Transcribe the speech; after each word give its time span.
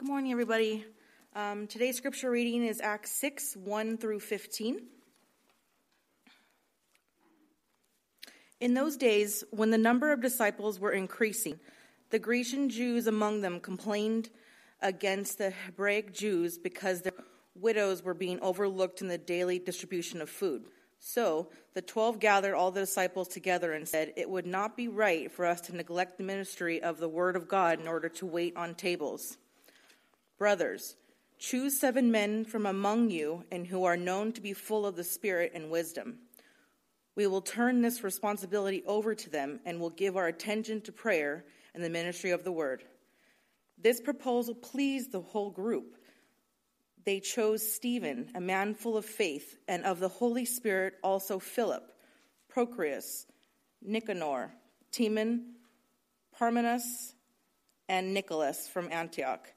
Good 0.00 0.08
morning, 0.08 0.32
everybody. 0.32 0.86
Um, 1.36 1.66
today's 1.66 1.98
scripture 1.98 2.30
reading 2.30 2.64
is 2.64 2.80
Acts 2.80 3.10
6 3.20 3.54
1 3.58 3.98
through 3.98 4.20
15. 4.20 4.80
In 8.60 8.72
those 8.72 8.96
days, 8.96 9.44
when 9.50 9.68
the 9.68 9.76
number 9.76 10.10
of 10.10 10.22
disciples 10.22 10.80
were 10.80 10.92
increasing, 10.92 11.60
the 12.08 12.18
Grecian 12.18 12.70
Jews 12.70 13.06
among 13.08 13.42
them 13.42 13.60
complained 13.60 14.30
against 14.80 15.36
the 15.36 15.50
Hebraic 15.50 16.14
Jews 16.14 16.56
because 16.56 17.02
their 17.02 17.12
widows 17.54 18.02
were 18.02 18.14
being 18.14 18.40
overlooked 18.40 19.02
in 19.02 19.08
the 19.08 19.18
daily 19.18 19.58
distribution 19.58 20.22
of 20.22 20.30
food. 20.30 20.64
So 20.98 21.50
the 21.74 21.82
twelve 21.82 22.20
gathered 22.20 22.54
all 22.54 22.70
the 22.70 22.80
disciples 22.80 23.28
together 23.28 23.74
and 23.74 23.86
said, 23.86 24.14
It 24.16 24.30
would 24.30 24.46
not 24.46 24.78
be 24.78 24.88
right 24.88 25.30
for 25.30 25.44
us 25.44 25.60
to 25.62 25.76
neglect 25.76 26.16
the 26.16 26.24
ministry 26.24 26.82
of 26.82 27.00
the 27.00 27.08
word 27.08 27.36
of 27.36 27.48
God 27.48 27.80
in 27.80 27.86
order 27.86 28.08
to 28.08 28.24
wait 28.24 28.56
on 28.56 28.74
tables. 28.74 29.36
Brothers, 30.40 30.96
choose 31.38 31.78
seven 31.78 32.10
men 32.10 32.44
from 32.44 32.66
among 32.66 33.10
you 33.10 33.44
and 33.52 33.68
who 33.68 33.84
are 33.84 33.96
known 33.96 34.32
to 34.32 34.40
be 34.40 34.54
full 34.54 34.84
of 34.84 34.96
the 34.96 35.04
Spirit 35.04 35.52
and 35.54 35.70
wisdom 35.70 36.18
we 37.20 37.26
will 37.26 37.42
turn 37.42 37.82
this 37.82 38.02
responsibility 38.02 38.82
over 38.86 39.14
to 39.14 39.28
them 39.28 39.60
and 39.66 39.78
will 39.78 39.90
give 39.90 40.16
our 40.16 40.28
attention 40.28 40.80
to 40.80 40.90
prayer 40.90 41.44
and 41.74 41.84
the 41.84 41.90
ministry 41.90 42.30
of 42.30 42.44
the 42.44 42.50
word. 42.50 42.82
This 43.76 44.00
proposal 44.00 44.54
pleased 44.54 45.12
the 45.12 45.20
whole 45.20 45.50
group. 45.50 45.96
They 47.04 47.20
chose 47.20 47.74
Stephen, 47.74 48.30
a 48.34 48.40
man 48.40 48.74
full 48.74 48.96
of 48.96 49.04
faith, 49.04 49.58
and 49.68 49.84
of 49.84 50.00
the 50.00 50.08
Holy 50.08 50.46
Spirit 50.46 50.94
also 51.02 51.38
Philip, 51.38 51.92
Prochorus, 52.48 53.26
Nicanor, 53.82 54.52
Timon, 54.90 55.56
Parmenas, 56.38 57.14
and 57.86 58.14
Nicholas 58.14 58.66
from 58.66 58.90
Antioch, 58.92 59.52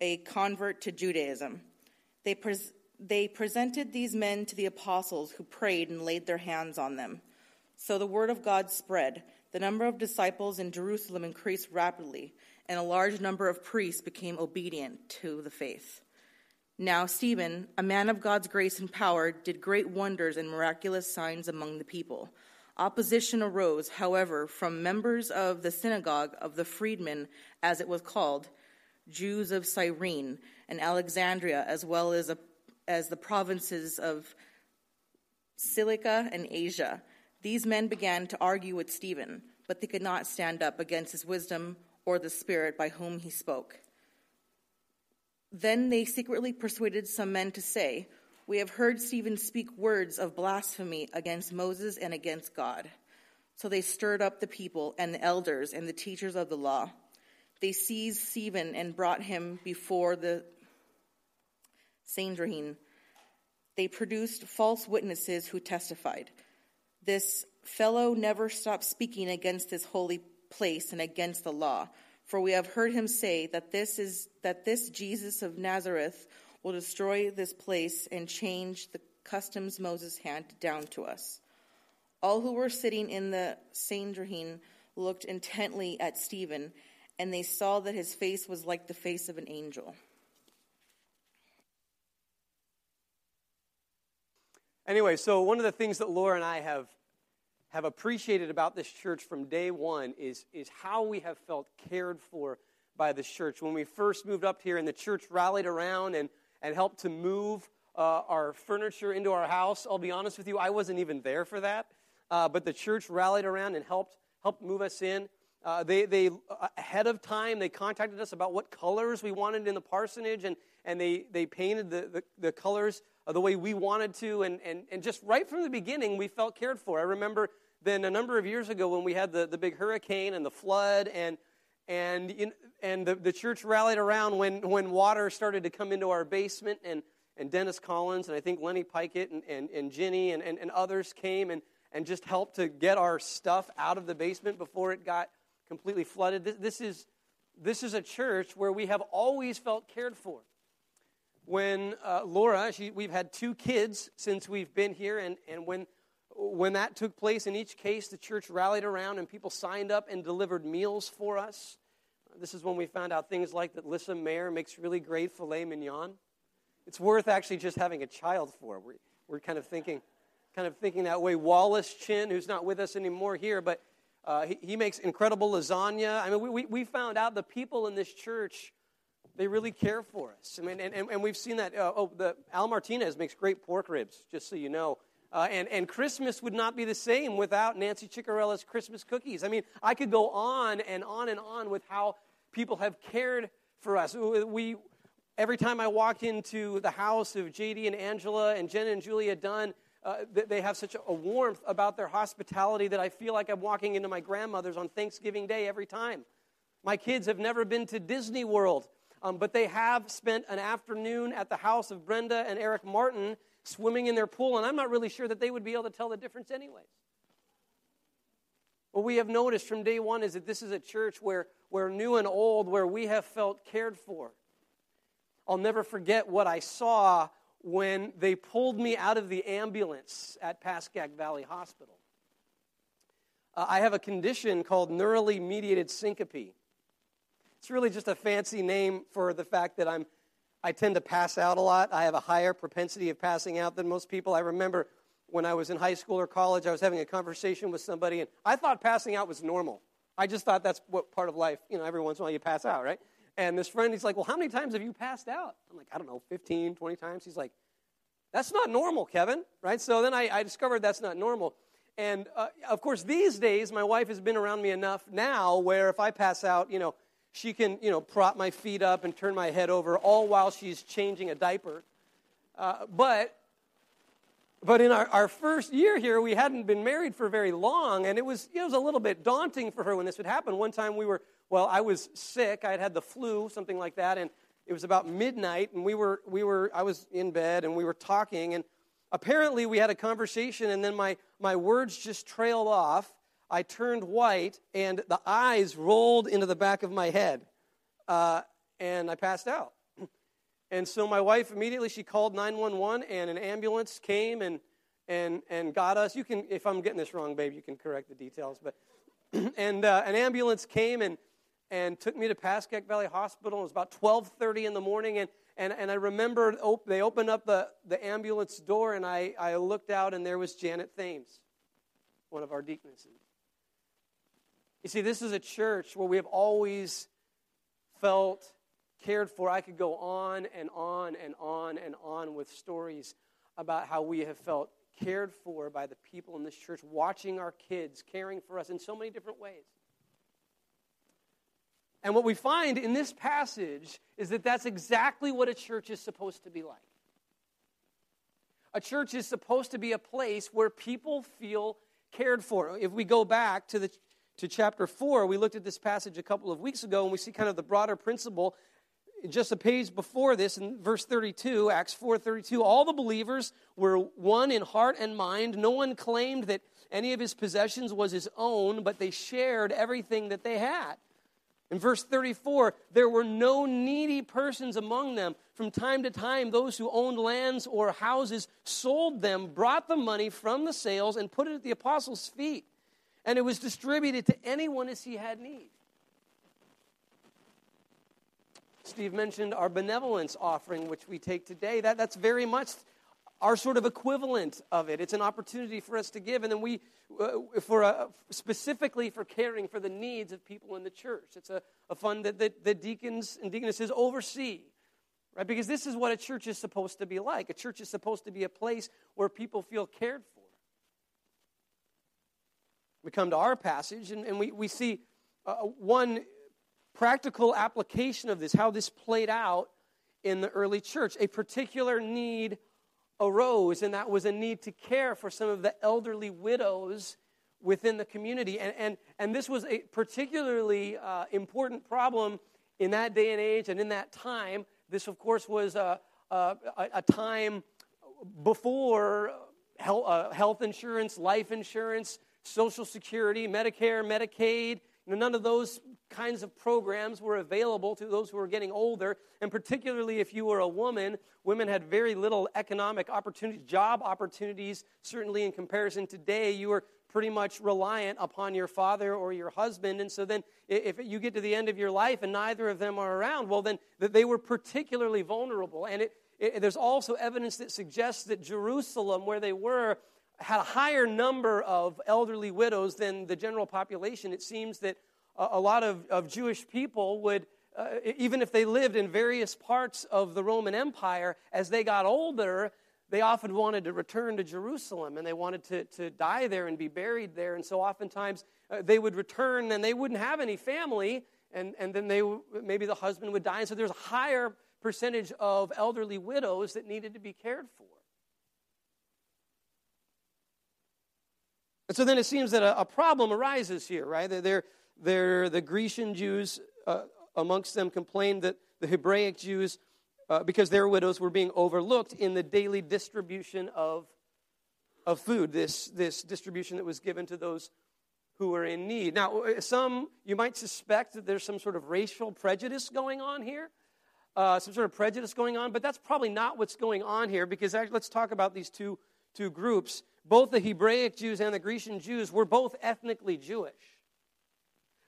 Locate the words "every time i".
195.38-195.86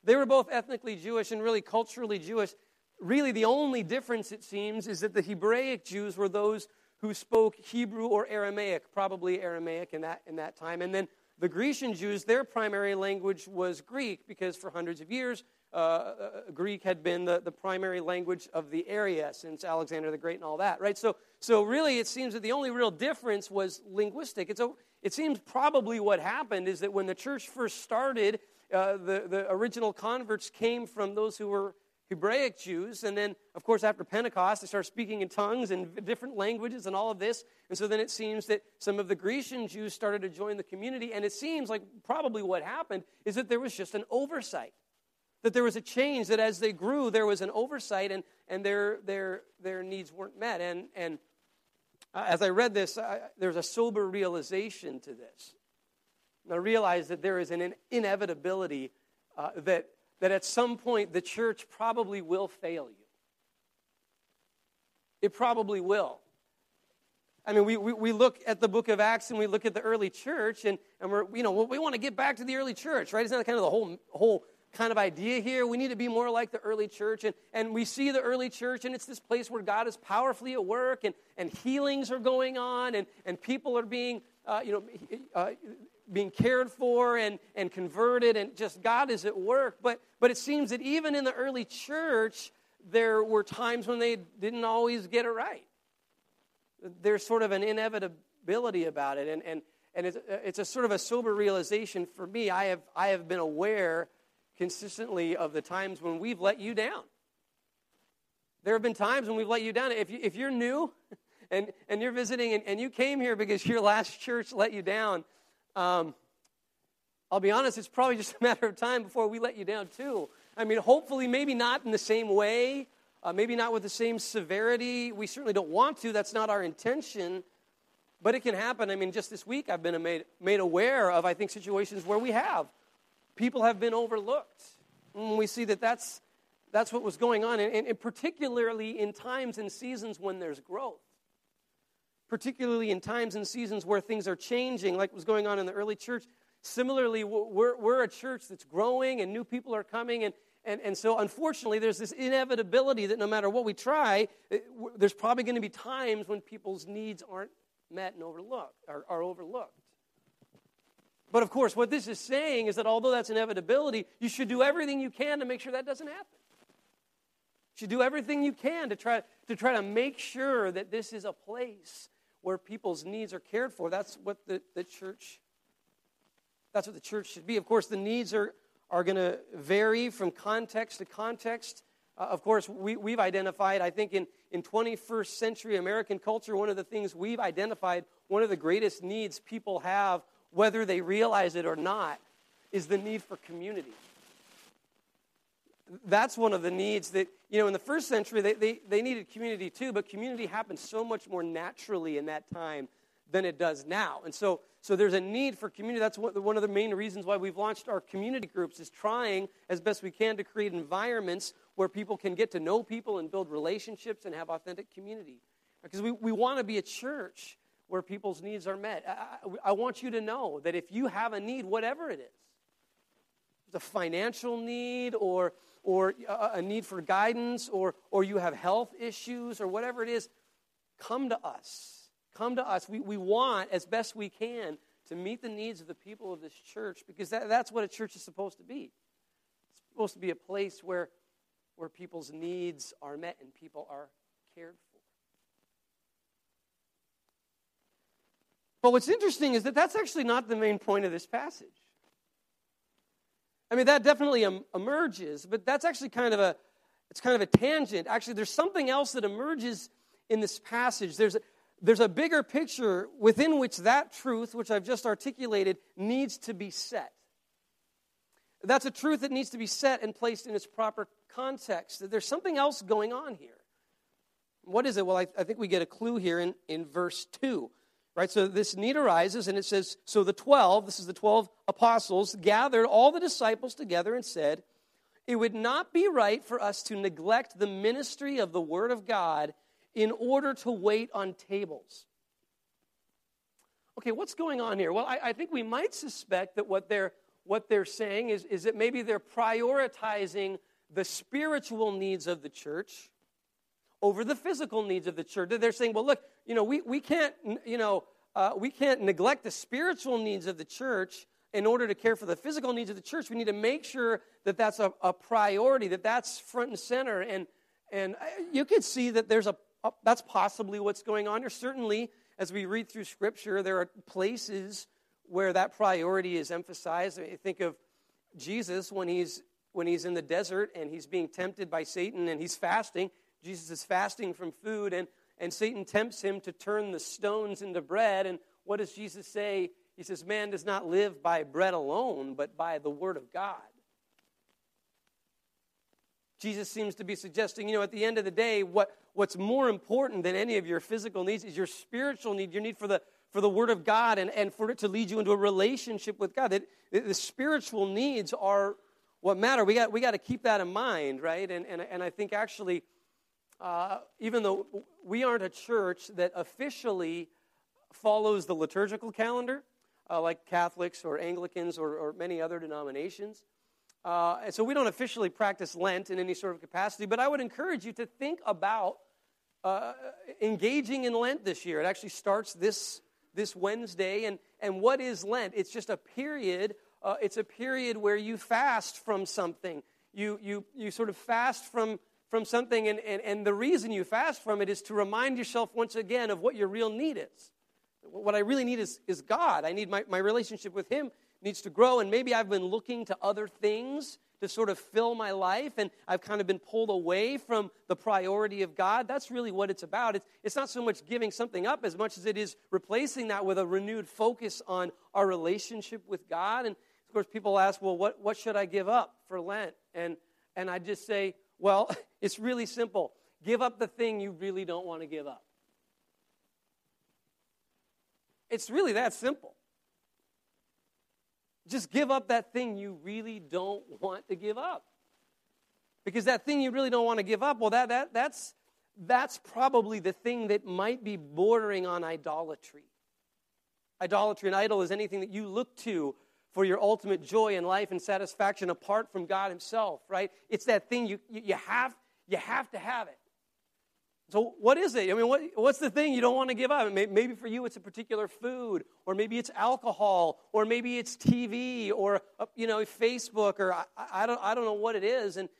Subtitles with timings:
[0.04, 2.54] They were both ethnically Jewish and really culturally Jewish.
[3.00, 6.68] Really, the only difference, it seems, is that the Hebraic Jews were those
[7.00, 10.82] who spoke Hebrew or Aramaic, probably Aramaic in that, in that time.
[10.82, 15.42] And then the Grecian Jews, their primary language was Greek because for hundreds of years,
[15.72, 20.18] uh, uh, Greek had been the, the primary language of the area since Alexander the
[20.18, 20.96] Great and all that, right?
[20.96, 24.50] So, so really, it seems that the only real difference was linguistic.
[24.50, 24.70] It's a,
[25.02, 28.38] it seems probably what happened is that when the church first started,
[28.72, 31.74] uh, the, the original converts came from those who were
[32.12, 33.04] Hebraic Jews.
[33.04, 36.94] And then, of course, after Pentecost, they started speaking in tongues and different languages and
[36.94, 37.44] all of this.
[37.68, 40.62] And so then it seems that some of the Grecian Jews started to join the
[40.62, 41.12] community.
[41.14, 44.74] And it seems like probably what happened is that there was just an oversight.
[45.42, 48.64] That there was a change, that as they grew, there was an oversight and, and
[48.64, 50.60] their, their, their needs weren't met.
[50.60, 51.18] And, and
[52.14, 55.54] uh, as I read this, I, there's a sober realization to this.
[56.44, 58.90] And I realized that there is an inevitability
[59.36, 59.88] uh, that
[60.22, 63.04] that at some point the church probably will fail you.
[65.20, 66.20] It probably will.
[67.44, 69.74] I mean, we, we, we, look at the book of Acts and we look at
[69.74, 72.54] the early church, and, and we're, you know, we want to get back to the
[72.54, 73.24] early church, right?
[73.24, 75.66] Isn't that kind of the whole, whole kind of idea here?
[75.66, 77.24] We need to be more like the early church.
[77.24, 80.52] And, and we see the early church, and it's this place where God is powerfully
[80.52, 84.72] at work, and, and healings are going on, and, and people are being, uh, you
[84.72, 85.50] know, uh,
[86.12, 89.78] being cared for and, and converted, and just God is at work.
[89.82, 92.52] But, but it seems that even in the early church,
[92.90, 95.66] there were times when they didn't always get it right.
[97.00, 99.62] There's sort of an inevitability about it, and, and,
[99.94, 102.50] and it's, it's a sort of a sober realization for me.
[102.50, 104.08] I have, I have been aware
[104.58, 107.02] consistently of the times when we've let you down.
[108.64, 109.92] There have been times when we've let you down.
[109.92, 110.92] If, you, if you're new
[111.50, 114.82] and, and you're visiting and, and you came here because your last church let you
[114.82, 115.24] down,
[115.76, 116.14] um,
[117.30, 119.88] I'll be honest, it's probably just a matter of time before we let you down,
[119.88, 120.28] too.
[120.56, 122.88] I mean, hopefully, maybe not in the same way,
[123.22, 125.12] uh, maybe not with the same severity.
[125.12, 127.42] We certainly don't want to, that's not our intention.
[128.20, 128.90] But it can happen.
[128.90, 132.18] I mean, just this week, I've been made, made aware of, I think, situations where
[132.18, 132.66] we have.
[133.34, 134.62] People have been overlooked.
[135.14, 136.20] And we see that that's,
[136.70, 141.00] that's what was going on, and, and particularly in times and seasons when there's growth
[142.32, 145.72] particularly in times and seasons where things are changing, like was going on in the
[145.72, 146.24] early church.
[146.62, 150.24] Similarly, we're, we're a church that's growing and new people are coming.
[150.24, 150.32] And,
[150.64, 154.64] and, and so, unfortunately, there's this inevitability that no matter what we try, eh, it,
[154.96, 157.50] there's probably going to be times when people's needs aren't
[157.90, 159.82] met and overlooked, are, are overlooked.
[161.30, 164.62] But of course, what this is saying is that although that's inevitability, you should do
[164.62, 166.38] everything you can to make sure that doesn't happen.
[167.74, 171.12] You should do everything you can to try, to try to make sure that this
[171.12, 172.08] is a place
[172.42, 173.90] where people's needs are cared for.
[173.90, 175.40] That's what the, the church
[176.72, 177.56] that's what the church should be.
[177.56, 178.54] Of course, the needs are,
[178.90, 181.82] are going to vary from context to context.
[182.16, 186.70] Uh, of course, we, we've identified, I think, in, in 21st century American culture, one
[186.70, 191.56] of the things we've identified, one of the greatest needs people have, whether they realize
[191.56, 192.18] it or not,
[192.70, 193.92] is the need for community
[196.06, 199.02] that's one of the needs that, you know, in the first century, they, they, they
[199.02, 202.88] needed community too, but community happened so much more naturally in that time
[203.30, 204.20] than it does now.
[204.24, 206.00] And so, so there's a need for community.
[206.00, 209.80] That's one of the main reasons why we've launched our community groups is trying as
[209.80, 213.50] best we can to create environments where people can get to know people and build
[213.50, 215.40] relationships and have authentic community.
[215.82, 217.58] Because we, we want to be a church
[217.88, 219.04] where people's needs are met.
[219.06, 222.36] I, I want you to know that if you have a need, whatever it is,
[223.66, 228.54] it's a financial need or or uh, a need for guidance or, or you have
[228.54, 230.28] health issues or whatever it is,
[230.98, 232.10] come to us.
[232.34, 232.88] Come to us.
[232.88, 236.40] We, we want, as best we can, to meet the needs of the people of
[236.40, 238.92] this church because that, that's what a church is supposed to be.
[239.72, 241.10] It's supposed to be a place where,
[241.76, 244.08] where people's needs are met and people are
[244.54, 245.00] cared for.
[248.82, 251.81] But what's interesting is that that's actually not the main point of this passage.
[253.72, 256.56] I mean, that definitely emerges, but that's actually kind of a
[257.10, 258.06] it's kind of a tangent.
[258.06, 259.88] Actually, there's something else that emerges
[260.28, 261.16] in this passage.
[261.16, 261.40] There's a,
[261.80, 266.70] there's a bigger picture within which that truth, which I've just articulated, needs to be
[266.70, 267.12] set.
[268.62, 272.00] That's a truth that needs to be set and placed in its proper context.
[272.00, 273.50] That There's something else going on here.
[274.64, 275.06] What is it?
[275.06, 277.70] Well, I, I think we get a clue here in, in verse 2.
[278.14, 278.30] Right?
[278.30, 282.36] So this need arises, and it says, So the 12, this is the 12 apostles,
[282.40, 284.62] gathered all the disciples together and said,
[285.26, 289.06] It would not be right for us to neglect the ministry of the Word of
[289.06, 289.54] God
[289.94, 292.06] in order to wait on tables.
[293.98, 294.92] Okay, what's going on here?
[294.92, 297.12] Well, I, I think we might suspect that what they're,
[297.44, 300.58] what they're saying is, is that maybe they're prioritizing
[300.92, 303.10] the spiritual needs of the church
[304.00, 305.50] over the physical needs of the church.
[305.50, 307.34] They're saying, well, look, you know, we, we can't,
[307.64, 311.94] you know, uh, we can't neglect the spiritual needs of the church in order to
[311.94, 313.28] care for the physical needs of the church.
[313.28, 317.20] We need to make sure that that's a, a priority, that that's front and center.
[317.20, 317.46] And,
[317.92, 321.50] and uh, you could see that there's a, a, that's possibly what's going on here.
[321.50, 324.86] Certainly, as we read through Scripture, there are places
[325.24, 327.18] where that priority is emphasized.
[327.18, 327.76] I mean, think of
[328.36, 332.40] Jesus when he's when he's in the desert and he's being tempted by Satan and
[332.40, 333.10] he's fasting.
[333.42, 335.08] Jesus is fasting from food, and,
[335.42, 338.26] and Satan tempts him to turn the stones into bread.
[338.26, 339.70] And what does Jesus say?
[339.96, 343.56] He says, Man does not live by bread alone, but by the word of God.
[346.38, 349.36] Jesus seems to be suggesting, you know, at the end of the day, what, what's
[349.36, 352.86] more important than any of your physical needs is your spiritual need, your need for
[352.86, 355.36] the, for the Word of God and, and for it to lead you into a
[355.36, 356.52] relationship with God.
[356.52, 358.76] That the spiritual needs are
[359.20, 359.64] what matter.
[359.64, 361.50] We got, we got to keep that in mind, right?
[361.50, 362.84] And, and, and I think actually,
[363.62, 364.66] uh, even though
[365.04, 367.28] we aren't a church that officially
[367.92, 369.62] follows the liturgical calendar,
[370.10, 373.42] uh, like Catholics or Anglicans or, or many other denominations,
[374.04, 377.28] uh, and so we don't officially practice Lent in any sort of capacity, but I
[377.28, 378.96] would encourage you to think about
[379.62, 379.92] uh,
[380.40, 381.80] engaging in Lent this year.
[381.80, 383.00] It actually starts this,
[383.32, 384.24] this Wednesday.
[384.24, 385.54] And, and what is Lent?
[385.56, 389.82] It's just a period uh, it's a period where you fast from something.
[390.14, 391.98] You, you, you sort of fast from,
[392.32, 395.68] from something, and, and, and the reason you fast from it is to remind yourself
[395.74, 397.50] once again of what your real need is.
[398.00, 399.66] What I really need is, is God.
[399.66, 401.10] I need my, my relationship with Him
[401.42, 405.14] needs to grow, and maybe I've been looking to other things to sort of fill
[405.14, 409.06] my life, and I've kind of been pulled away from the priority of God.
[409.06, 410.16] That's really what it's about.
[410.16, 413.44] It's, it's not so much giving something up as much as it is replacing that
[413.44, 416.64] with a renewed focus on our relationship with God.
[416.64, 419.74] And of course, people ask, well, what, what should I give up for Lent?
[419.94, 420.16] And,
[420.56, 423.12] and I just say, well, it's really simple.
[423.44, 425.42] Give up the thing you really don't want to give up.
[428.48, 429.54] It's really that simple.
[431.68, 434.84] Just give up that thing you really don't want to give up.
[436.04, 438.54] Because that thing you really don't want to give up, well, that, that, that's,
[438.96, 442.84] that's probably the thing that might be bordering on idolatry.
[444.00, 446.14] Idolatry, an idol is anything that you look to
[446.52, 450.30] for your ultimate joy in life and satisfaction apart from God Himself, right?
[450.50, 451.94] It's that thing you, you, have,
[452.32, 453.18] you have to have it.
[454.30, 455.10] So, what is it?
[455.10, 456.90] I mean, what, what's the thing you don't want to give up?
[456.90, 461.92] Maybe for you it's a particular food, or maybe it's alcohol, or maybe it's TV,
[461.94, 465.36] or uh, you know, Facebook, or I, I, don't, I don't know what it is.
[465.36, 465.50] And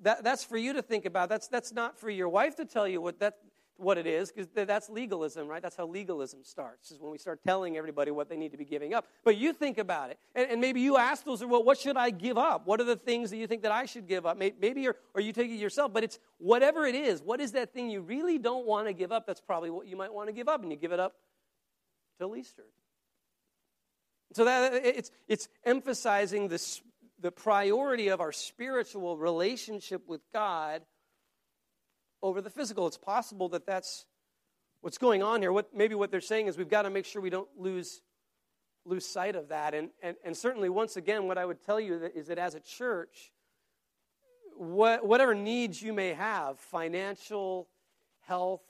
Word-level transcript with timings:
that, 0.00 0.24
that's 0.24 0.42
for 0.42 0.56
you 0.56 0.72
to 0.72 0.80
think 0.80 1.04
about. 1.04 1.28
That's, 1.28 1.48
that's 1.48 1.72
not 1.72 1.98
for 1.98 2.08
your 2.08 2.30
wife 2.30 2.56
to 2.56 2.64
tell 2.64 2.88
you 2.88 3.02
what 3.02 3.20
that, 3.20 3.34
what 3.76 3.98
it 3.98 4.06
is, 4.06 4.30
because 4.30 4.48
that's 4.54 4.88
legalism, 4.88 5.48
right? 5.48 5.60
That's 5.60 5.76
how 5.76 5.86
legalism 5.86 6.44
starts, 6.44 6.90
is 6.90 7.00
when 7.00 7.10
we 7.10 7.18
start 7.18 7.40
telling 7.44 7.76
everybody 7.76 8.10
what 8.10 8.28
they 8.28 8.36
need 8.36 8.52
to 8.52 8.56
be 8.56 8.64
giving 8.64 8.94
up. 8.94 9.06
But 9.24 9.36
you 9.36 9.52
think 9.52 9.78
about 9.78 10.10
it, 10.10 10.18
and, 10.34 10.52
and 10.52 10.60
maybe 10.60 10.80
you 10.80 10.96
ask 10.96 11.24
those, 11.24 11.44
well, 11.44 11.62
what 11.64 11.78
should 11.78 11.96
I 11.96 12.10
give 12.10 12.38
up? 12.38 12.66
What 12.66 12.80
are 12.80 12.84
the 12.84 12.96
things 12.96 13.30
that 13.30 13.36
you 13.36 13.46
think 13.46 13.62
that 13.62 13.72
I 13.72 13.86
should 13.86 14.06
give 14.06 14.26
up? 14.26 14.38
Maybe, 14.38 14.82
you're, 14.82 14.96
or 15.14 15.20
you 15.20 15.32
take 15.32 15.50
it 15.50 15.56
yourself, 15.56 15.92
but 15.92 16.04
it's 16.04 16.18
whatever 16.38 16.86
it 16.86 16.94
is, 16.94 17.20
what 17.22 17.40
is 17.40 17.52
that 17.52 17.72
thing 17.72 17.90
you 17.90 18.00
really 18.00 18.38
don't 18.38 18.66
want 18.66 18.86
to 18.86 18.92
give 18.92 19.10
up? 19.10 19.26
That's 19.26 19.40
probably 19.40 19.70
what 19.70 19.86
you 19.86 19.96
might 19.96 20.12
want 20.12 20.28
to 20.28 20.32
give 20.32 20.48
up, 20.48 20.62
and 20.62 20.70
you 20.70 20.78
give 20.78 20.92
it 20.92 21.00
up 21.00 21.14
till 22.18 22.36
Easter. 22.36 22.64
So 24.34 24.44
that 24.44 24.72
uh, 24.72 24.76
it's, 24.82 25.10
it's 25.28 25.48
emphasizing 25.64 26.48
this, 26.48 26.80
the 27.20 27.30
priority 27.32 28.08
of 28.08 28.20
our 28.20 28.32
spiritual 28.32 29.16
relationship 29.16 30.08
with 30.08 30.20
God 30.32 30.82
over 32.24 32.40
the 32.40 32.48
physical. 32.48 32.86
It's 32.86 32.96
possible 32.96 33.50
that 33.50 33.66
that's 33.66 34.06
what's 34.80 34.96
going 34.96 35.22
on 35.22 35.42
here. 35.42 35.52
What, 35.52 35.76
maybe 35.76 35.94
what 35.94 36.10
they're 36.10 36.22
saying 36.22 36.46
is 36.46 36.56
we've 36.56 36.70
got 36.70 36.82
to 36.82 36.90
make 36.90 37.04
sure 37.04 37.20
we 37.20 37.28
don't 37.28 37.48
lose, 37.58 38.00
lose 38.86 39.04
sight 39.04 39.36
of 39.36 39.48
that. 39.50 39.74
And, 39.74 39.90
and, 40.02 40.16
and 40.24 40.34
certainly, 40.34 40.70
once 40.70 40.96
again, 40.96 41.28
what 41.28 41.36
I 41.36 41.44
would 41.44 41.62
tell 41.62 41.78
you 41.78 42.10
is 42.14 42.28
that 42.28 42.38
as 42.38 42.54
a 42.54 42.60
church, 42.60 43.30
what, 44.56 45.06
whatever 45.06 45.34
needs 45.34 45.82
you 45.82 45.92
may 45.92 46.14
have 46.14 46.58
financial, 46.58 47.68
health, 48.22 48.62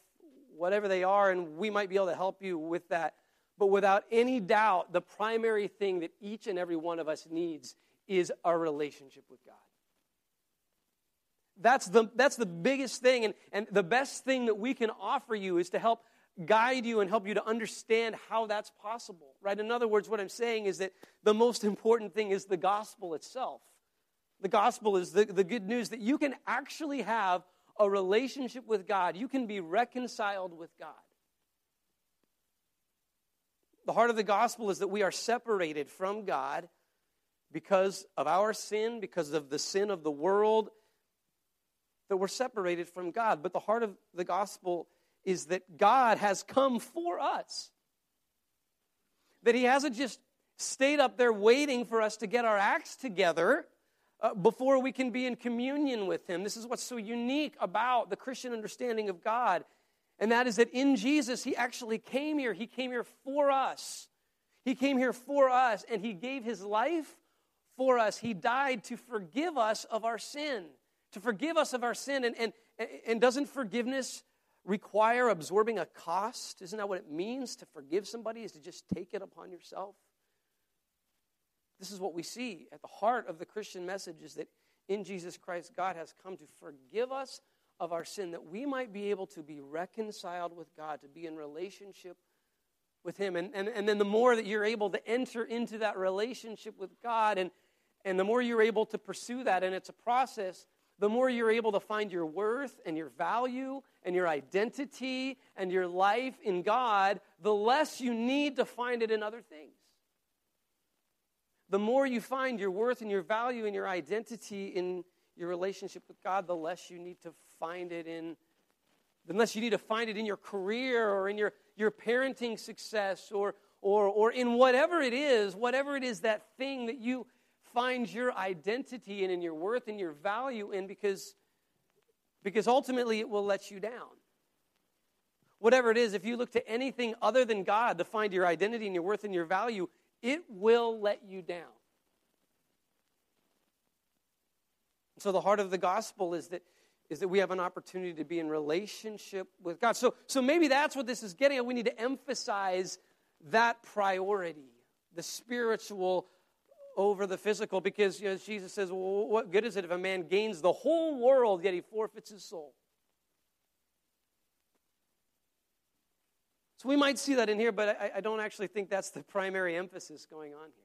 whatever 0.56 0.88
they 0.88 1.04
are, 1.04 1.30
and 1.30 1.56
we 1.56 1.70
might 1.70 1.88
be 1.88 1.94
able 1.94 2.08
to 2.08 2.16
help 2.16 2.42
you 2.42 2.58
with 2.58 2.88
that. 2.88 3.14
But 3.56 3.66
without 3.66 4.02
any 4.10 4.40
doubt, 4.40 4.92
the 4.92 5.00
primary 5.00 5.68
thing 5.68 6.00
that 6.00 6.10
each 6.20 6.48
and 6.48 6.58
every 6.58 6.76
one 6.76 6.98
of 6.98 7.08
us 7.08 7.28
needs 7.30 7.76
is 8.08 8.32
our 8.44 8.58
relationship 8.58 9.22
with 9.30 9.44
God. 9.46 9.54
That's 11.60 11.86
the, 11.86 12.10
that's 12.16 12.36
the 12.36 12.46
biggest 12.46 13.00
thing. 13.00 13.24
And, 13.24 13.34
and 13.52 13.66
the 13.70 13.82
best 13.82 14.24
thing 14.24 14.46
that 14.46 14.58
we 14.58 14.74
can 14.74 14.90
offer 14.90 15.34
you 15.34 15.58
is 15.58 15.70
to 15.70 15.78
help 15.78 16.00
guide 16.44 16.84
you 16.84 17.00
and 17.00 17.08
help 17.08 17.28
you 17.28 17.34
to 17.34 17.46
understand 17.46 18.16
how 18.28 18.46
that's 18.46 18.72
possible, 18.82 19.34
right? 19.40 19.58
In 19.58 19.70
other 19.70 19.86
words, 19.86 20.08
what 20.08 20.20
I'm 20.20 20.28
saying 20.28 20.66
is 20.66 20.78
that 20.78 20.92
the 21.22 21.34
most 21.34 21.62
important 21.62 22.12
thing 22.12 22.30
is 22.30 22.46
the 22.46 22.56
gospel 22.56 23.14
itself. 23.14 23.60
The 24.40 24.48
gospel 24.48 24.96
is 24.96 25.12
the, 25.12 25.24
the 25.24 25.44
good 25.44 25.66
news 25.66 25.90
that 25.90 26.00
you 26.00 26.18
can 26.18 26.34
actually 26.46 27.02
have 27.02 27.42
a 27.78 27.88
relationship 27.88 28.66
with 28.66 28.86
God, 28.86 29.16
you 29.16 29.26
can 29.26 29.46
be 29.46 29.60
reconciled 29.60 30.56
with 30.56 30.70
God. 30.78 30.94
The 33.86 33.92
heart 33.92 34.10
of 34.10 34.16
the 34.16 34.22
gospel 34.22 34.70
is 34.70 34.78
that 34.78 34.88
we 34.88 35.02
are 35.02 35.10
separated 35.10 35.90
from 35.90 36.24
God 36.24 36.68
because 37.52 38.06
of 38.16 38.26
our 38.26 38.52
sin, 38.52 39.00
because 39.00 39.32
of 39.32 39.50
the 39.50 39.58
sin 39.58 39.90
of 39.90 40.02
the 40.02 40.10
world, 40.10 40.70
that 42.08 42.16
we're 42.16 42.28
separated 42.28 42.88
from 42.88 43.10
God. 43.10 43.42
But 43.42 43.52
the 43.52 43.60
heart 43.60 43.82
of 43.82 43.96
the 44.14 44.24
gospel 44.24 44.88
is 45.24 45.46
that 45.46 45.78
God 45.78 46.18
has 46.18 46.42
come 46.42 46.78
for 46.78 47.18
us. 47.18 47.70
That 49.42 49.54
He 49.54 49.64
hasn't 49.64 49.96
just 49.96 50.20
stayed 50.56 51.00
up 51.00 51.16
there 51.16 51.32
waiting 51.32 51.84
for 51.84 52.00
us 52.00 52.16
to 52.18 52.26
get 52.26 52.44
our 52.44 52.58
acts 52.58 52.96
together 52.96 53.66
uh, 54.20 54.34
before 54.34 54.80
we 54.80 54.92
can 54.92 55.10
be 55.10 55.26
in 55.26 55.36
communion 55.36 56.06
with 56.06 56.26
Him. 56.26 56.44
This 56.44 56.56
is 56.56 56.66
what's 56.66 56.82
so 56.82 56.96
unique 56.96 57.54
about 57.60 58.10
the 58.10 58.16
Christian 58.16 58.52
understanding 58.52 59.08
of 59.08 59.22
God. 59.22 59.64
And 60.18 60.30
that 60.30 60.46
is 60.46 60.56
that 60.56 60.70
in 60.70 60.96
Jesus, 60.96 61.42
He 61.42 61.56
actually 61.56 61.98
came 61.98 62.38
here. 62.38 62.52
He 62.52 62.66
came 62.66 62.90
here 62.90 63.04
for 63.24 63.50
us. 63.50 64.08
He 64.64 64.74
came 64.74 64.96
here 64.96 65.12
for 65.12 65.50
us, 65.50 65.84
and 65.90 66.00
He 66.00 66.12
gave 66.12 66.44
His 66.44 66.62
life 66.62 67.16
for 67.76 67.98
us. 67.98 68.18
He 68.18 68.32
died 68.32 68.84
to 68.84 68.96
forgive 68.96 69.58
us 69.58 69.84
of 69.84 70.04
our 70.04 70.18
sin 70.18 70.64
to 71.14 71.20
forgive 71.20 71.56
us 71.56 71.72
of 71.72 71.82
our 71.82 71.94
sin. 71.94 72.24
And, 72.24 72.36
and, 72.38 72.52
and 73.06 73.20
doesn't 73.20 73.48
forgiveness 73.48 74.22
require 74.64 75.28
absorbing 75.28 75.78
a 75.78 75.86
cost? 75.86 76.62
Isn't 76.62 76.78
that 76.78 76.88
what 76.88 76.98
it 76.98 77.10
means 77.10 77.56
to 77.56 77.66
forgive 77.66 78.06
somebody, 78.06 78.42
is 78.42 78.52
to 78.52 78.60
just 78.60 78.84
take 78.88 79.14
it 79.14 79.22
upon 79.22 79.50
yourself? 79.50 79.94
this 81.78 81.90
is 81.90 82.00
what 82.00 82.14
we 82.14 82.22
see 82.22 82.66
at 82.72 82.80
the 82.80 82.88
heart 82.88 83.28
of 83.28 83.38
the 83.38 83.44
Christian 83.44 83.84
message 83.84 84.22
is 84.22 84.34
that 84.34 84.48
in 84.88 85.04
Jesus 85.04 85.36
Christ, 85.36 85.72
God 85.76 85.96
has 85.96 86.14
come 86.22 86.36
to 86.36 86.44
forgive 86.58 87.10
us 87.12 87.40
of 87.80 87.92
our 87.92 88.04
sin, 88.04 88.30
that 88.30 88.46
we 88.46 88.64
might 88.64 88.92
be 88.92 89.10
able 89.10 89.26
to 89.28 89.42
be 89.42 89.60
reconciled 89.60 90.56
with 90.56 90.74
God, 90.76 91.02
to 91.02 91.08
be 91.08 91.26
in 91.26 91.36
relationship 91.36 92.16
with 93.04 93.16
Him. 93.16 93.36
And, 93.36 93.50
and, 93.54 93.68
and 93.68 93.88
then 93.88 93.98
the 93.98 94.04
more 94.04 94.36
that 94.36 94.46
you're 94.46 94.64
able 94.64 94.90
to 94.90 95.08
enter 95.08 95.44
into 95.44 95.78
that 95.78 95.98
relationship 95.98 96.78
with 96.78 96.90
God, 97.02 97.38
and, 97.38 97.50
and 98.04 98.18
the 98.18 98.24
more 98.24 98.40
you're 98.40 98.62
able 98.62 98.86
to 98.86 98.98
pursue 98.98 99.44
that, 99.44 99.64
and 99.64 99.74
it's 99.74 99.88
a 99.88 99.94
process, 99.94 100.66
the 100.98 101.08
more 101.08 101.28
you're 101.28 101.50
able 101.50 101.72
to 101.72 101.80
find 101.80 102.12
your 102.12 102.26
worth 102.26 102.80
and 102.86 102.96
your 102.96 103.10
value 103.10 103.82
and 104.04 104.14
your 104.14 104.28
identity 104.28 105.38
and 105.56 105.72
your 105.72 105.86
life 105.86 106.34
in 106.42 106.62
God, 106.62 107.20
the 107.42 107.54
less 107.54 108.00
you 108.00 108.14
need 108.14 108.56
to 108.56 108.64
find 108.64 109.02
it 109.02 109.10
in 109.10 109.22
other 109.22 109.40
things. 109.40 109.74
The 111.70 111.78
more 111.78 112.06
you 112.06 112.20
find 112.20 112.60
your 112.60 112.70
worth 112.70 113.00
and 113.00 113.10
your 113.10 113.22
value 113.22 113.66
and 113.66 113.74
your 113.74 113.88
identity 113.88 114.68
in 114.68 115.02
your 115.36 115.48
relationship 115.48 116.04
with 116.06 116.22
God, 116.22 116.46
the 116.46 116.54
less 116.54 116.90
you 116.90 116.98
need 116.98 117.20
to 117.22 117.32
find 117.58 117.90
it 117.90 118.06
in, 118.06 118.36
unless 119.28 119.56
you 119.56 119.60
need 119.60 119.70
to 119.70 119.78
find 119.78 120.08
it 120.08 120.16
in 120.16 120.26
your 120.26 120.36
career 120.36 121.08
or 121.08 121.28
in 121.28 121.36
your, 121.36 121.52
your 121.76 121.90
parenting 121.90 122.58
success 122.58 123.32
or, 123.32 123.54
or, 123.80 124.06
or 124.06 124.30
in 124.30 124.54
whatever 124.54 125.00
it 125.00 125.12
is, 125.12 125.56
whatever 125.56 125.96
it 125.96 126.04
is 126.04 126.20
that 126.20 126.44
thing 126.56 126.86
that 126.86 126.98
you 126.98 127.26
find 127.74 128.10
your 128.12 128.34
identity 128.36 129.24
and 129.24 129.32
in 129.32 129.42
your 129.42 129.54
worth 129.54 129.88
and 129.88 129.98
your 129.98 130.12
value 130.12 130.70
in 130.70 130.86
because, 130.86 131.34
because 132.42 132.66
ultimately 132.66 133.20
it 133.20 133.28
will 133.28 133.44
let 133.44 133.70
you 133.70 133.80
down. 133.80 134.08
Whatever 135.58 135.90
it 135.90 135.98
is, 135.98 136.14
if 136.14 136.24
you 136.24 136.36
look 136.36 136.52
to 136.52 136.66
anything 136.68 137.14
other 137.20 137.44
than 137.44 137.64
God 137.64 137.98
to 137.98 138.04
find 138.04 138.32
your 138.32 138.46
identity 138.46 138.86
and 138.86 138.94
your 138.94 139.02
worth 139.02 139.24
and 139.24 139.34
your 139.34 139.44
value, 139.44 139.88
it 140.22 140.42
will 140.48 141.00
let 141.00 141.20
you 141.26 141.42
down. 141.42 141.72
So 145.18 145.32
the 145.32 145.40
heart 145.40 145.60
of 145.60 145.70
the 145.70 145.78
gospel 145.78 146.34
is 146.34 146.48
that 146.48 146.62
is 147.10 147.20
that 147.20 147.28
we 147.28 147.38
have 147.38 147.50
an 147.50 147.60
opportunity 147.60 148.14
to 148.14 148.24
be 148.24 148.38
in 148.38 148.48
relationship 148.48 149.48
with 149.62 149.80
God. 149.80 149.96
So, 149.96 150.14
so 150.26 150.40
maybe 150.40 150.68
that's 150.68 150.96
what 150.96 151.06
this 151.06 151.22
is 151.22 151.34
getting 151.34 151.58
at. 151.58 151.66
We 151.66 151.74
need 151.74 151.84
to 151.84 152.00
emphasize 152.00 152.98
that 153.50 153.82
priority, 153.82 154.72
the 155.14 155.22
spiritual 155.22 156.26
over 156.96 157.26
the 157.26 157.38
physical, 157.38 157.80
because 157.80 158.20
you 158.20 158.28
know, 158.28 158.36
Jesus 158.36 158.72
says, 158.72 158.90
well, 158.90 159.28
what 159.28 159.50
good 159.50 159.64
is 159.64 159.76
it 159.76 159.84
if 159.84 159.90
a 159.90 159.98
man 159.98 160.28
gains 160.28 160.60
the 160.60 160.72
whole 160.72 161.18
world, 161.18 161.62
yet 161.64 161.74
he 161.74 161.80
forfeits 161.80 162.30
his 162.30 162.44
soul? 162.44 162.74
So 166.76 166.88
we 166.88 166.96
might 166.96 167.18
see 167.18 167.34
that 167.36 167.48
in 167.48 167.58
here, 167.58 167.72
but 167.72 167.98
I, 168.00 168.12
I 168.16 168.20
don't 168.20 168.40
actually 168.40 168.66
think 168.66 168.90
that's 168.90 169.10
the 169.10 169.22
primary 169.22 169.74
emphasis 169.74 170.26
going 170.30 170.52
on 170.52 170.66
here. 170.74 170.84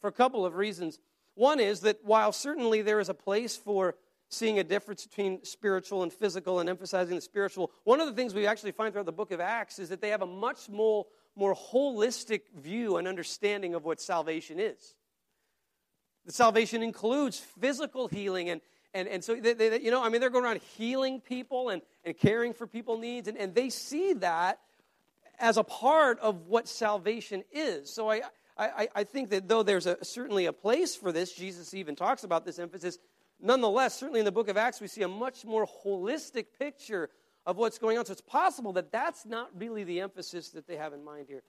For 0.00 0.08
a 0.08 0.12
couple 0.12 0.46
of 0.46 0.54
reasons. 0.54 1.00
One 1.34 1.58
is 1.58 1.80
that 1.80 1.98
while 2.04 2.30
certainly 2.30 2.80
there 2.82 3.00
is 3.00 3.08
a 3.08 3.14
place 3.14 3.56
for 3.56 3.96
seeing 4.28 4.58
a 4.58 4.64
difference 4.64 5.04
between 5.04 5.44
spiritual 5.44 6.02
and 6.02 6.12
physical 6.12 6.60
and 6.60 6.68
emphasizing 6.68 7.16
the 7.16 7.20
spiritual, 7.20 7.72
one 7.82 8.00
of 8.00 8.06
the 8.06 8.12
things 8.12 8.34
we 8.34 8.46
actually 8.46 8.70
find 8.70 8.92
throughout 8.92 9.06
the 9.06 9.12
book 9.12 9.32
of 9.32 9.40
Acts 9.40 9.80
is 9.80 9.88
that 9.88 10.00
they 10.00 10.10
have 10.10 10.22
a 10.22 10.26
much 10.26 10.68
more, 10.68 11.06
more 11.36 11.54
holistic 11.54 12.42
view 12.56 12.96
and 12.96 13.08
understanding 13.08 13.74
of 13.74 13.84
what 13.84 14.00
salvation 14.00 14.60
is. 14.60 14.94
The 16.26 16.32
salvation 16.32 16.82
includes 16.82 17.38
physical 17.38 18.08
healing 18.08 18.50
and, 18.50 18.60
and, 18.94 19.08
and 19.08 19.24
so, 19.24 19.34
they, 19.34 19.54
they, 19.54 19.80
you 19.80 19.90
know, 19.90 20.04
I 20.04 20.08
mean, 20.08 20.20
they're 20.20 20.30
going 20.30 20.44
around 20.44 20.60
healing 20.76 21.20
people 21.20 21.68
and, 21.70 21.82
and 22.04 22.16
caring 22.16 22.54
for 22.54 22.66
people's 22.66 23.00
needs, 23.00 23.26
and, 23.26 23.36
and 23.36 23.52
they 23.52 23.68
see 23.68 24.12
that 24.14 24.60
as 25.40 25.56
a 25.56 25.64
part 25.64 26.20
of 26.20 26.46
what 26.46 26.68
salvation 26.68 27.42
is. 27.52 27.92
So 27.92 28.08
I, 28.08 28.22
I, 28.56 28.88
I 28.94 29.04
think 29.04 29.30
that 29.30 29.48
though 29.48 29.64
there's 29.64 29.86
a, 29.86 30.02
certainly 30.04 30.46
a 30.46 30.52
place 30.52 30.94
for 30.94 31.10
this, 31.10 31.32
Jesus 31.32 31.74
even 31.74 31.96
talks 31.96 32.22
about 32.22 32.44
this 32.44 32.60
emphasis, 32.60 32.98
nonetheless, 33.40 33.94
certainly 33.94 34.20
in 34.20 34.24
the 34.24 34.32
book 34.32 34.48
of 34.48 34.56
Acts, 34.56 34.80
we 34.80 34.86
see 34.86 35.02
a 35.02 35.08
much 35.08 35.44
more 35.44 35.66
holistic 35.84 36.46
picture 36.56 37.10
of 37.46 37.56
what's 37.56 37.78
going 37.78 37.98
on. 37.98 38.06
So 38.06 38.12
it's 38.12 38.20
possible 38.20 38.72
that 38.74 38.90
that's 38.90 39.26
not 39.26 39.50
really 39.54 39.84
the 39.84 40.00
emphasis 40.00 40.50
that 40.50 40.66
they 40.66 40.76
have 40.76 40.92
in 40.92 41.04
mind 41.04 41.26
here. 41.28 41.42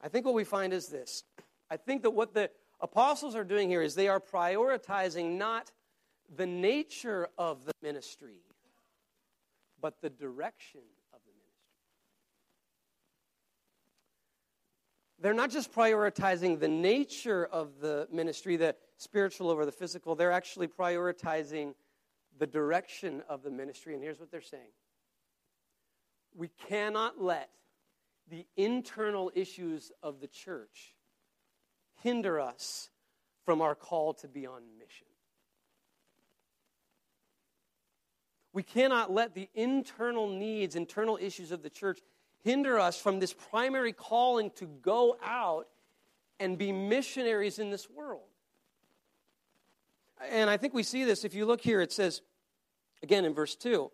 I 0.00 0.08
think 0.08 0.24
what 0.24 0.34
we 0.34 0.44
find 0.44 0.72
is 0.72 0.88
this 0.88 1.24
I 1.70 1.76
think 1.76 2.02
that 2.02 2.10
what 2.10 2.34
the 2.34 2.50
apostles 2.80 3.34
are 3.34 3.44
doing 3.44 3.68
here 3.68 3.82
is 3.82 3.94
they 3.94 4.08
are 4.08 4.20
prioritizing 4.20 5.36
not 5.36 5.70
the 6.36 6.46
nature 6.46 7.28
of 7.36 7.64
the 7.64 7.72
ministry, 7.82 8.38
but 9.80 10.00
the 10.00 10.10
direction 10.10 10.80
of 11.12 11.20
the 11.26 11.32
ministry. 11.32 11.66
They're 15.20 15.34
not 15.34 15.50
just 15.50 15.72
prioritizing 15.72 16.58
the 16.60 16.68
nature 16.68 17.46
of 17.46 17.80
the 17.80 18.08
ministry, 18.10 18.56
the 18.56 18.74
spiritual 18.96 19.50
over 19.50 19.66
the 19.66 19.72
physical, 19.72 20.14
they're 20.14 20.32
actually 20.32 20.68
prioritizing 20.68 21.74
the 22.38 22.46
direction 22.46 23.22
of 23.28 23.42
the 23.42 23.50
ministry. 23.50 23.94
And 23.94 24.02
here's 24.02 24.18
what 24.18 24.30
they're 24.30 24.40
saying 24.40 24.70
We 26.34 26.48
cannot 26.68 27.20
let 27.20 27.50
the 28.28 28.46
internal 28.56 29.30
issues 29.34 29.90
of 30.02 30.20
the 30.20 30.28
church 30.28 30.94
hinder 32.02 32.40
us 32.40 32.88
from 33.44 33.60
our 33.60 33.74
call 33.74 34.14
to 34.14 34.28
be 34.28 34.46
on 34.46 34.62
mission. 34.78 35.06
We 38.52 38.62
cannot 38.62 39.12
let 39.12 39.34
the 39.34 39.48
internal 39.54 40.28
needs, 40.28 40.74
internal 40.76 41.18
issues 41.20 41.52
of 41.52 41.62
the 41.62 41.70
church 41.70 42.00
hinder 42.42 42.78
us 42.78 43.00
from 43.00 43.20
this 43.20 43.32
primary 43.32 43.92
calling 43.92 44.50
to 44.56 44.66
go 44.66 45.16
out 45.22 45.68
and 46.38 46.56
be 46.56 46.72
missionaries 46.72 47.58
in 47.58 47.70
this 47.70 47.88
world. 47.88 48.22
And 50.30 50.50
I 50.50 50.56
think 50.56 50.74
we 50.74 50.82
see 50.82 51.04
this 51.04 51.24
if 51.24 51.34
you 51.34 51.46
look 51.46 51.60
here, 51.60 51.80
it 51.80 51.92
says, 51.92 52.22
again 53.02 53.24
in 53.24 53.34
verse 53.34 53.54
2 53.56 53.90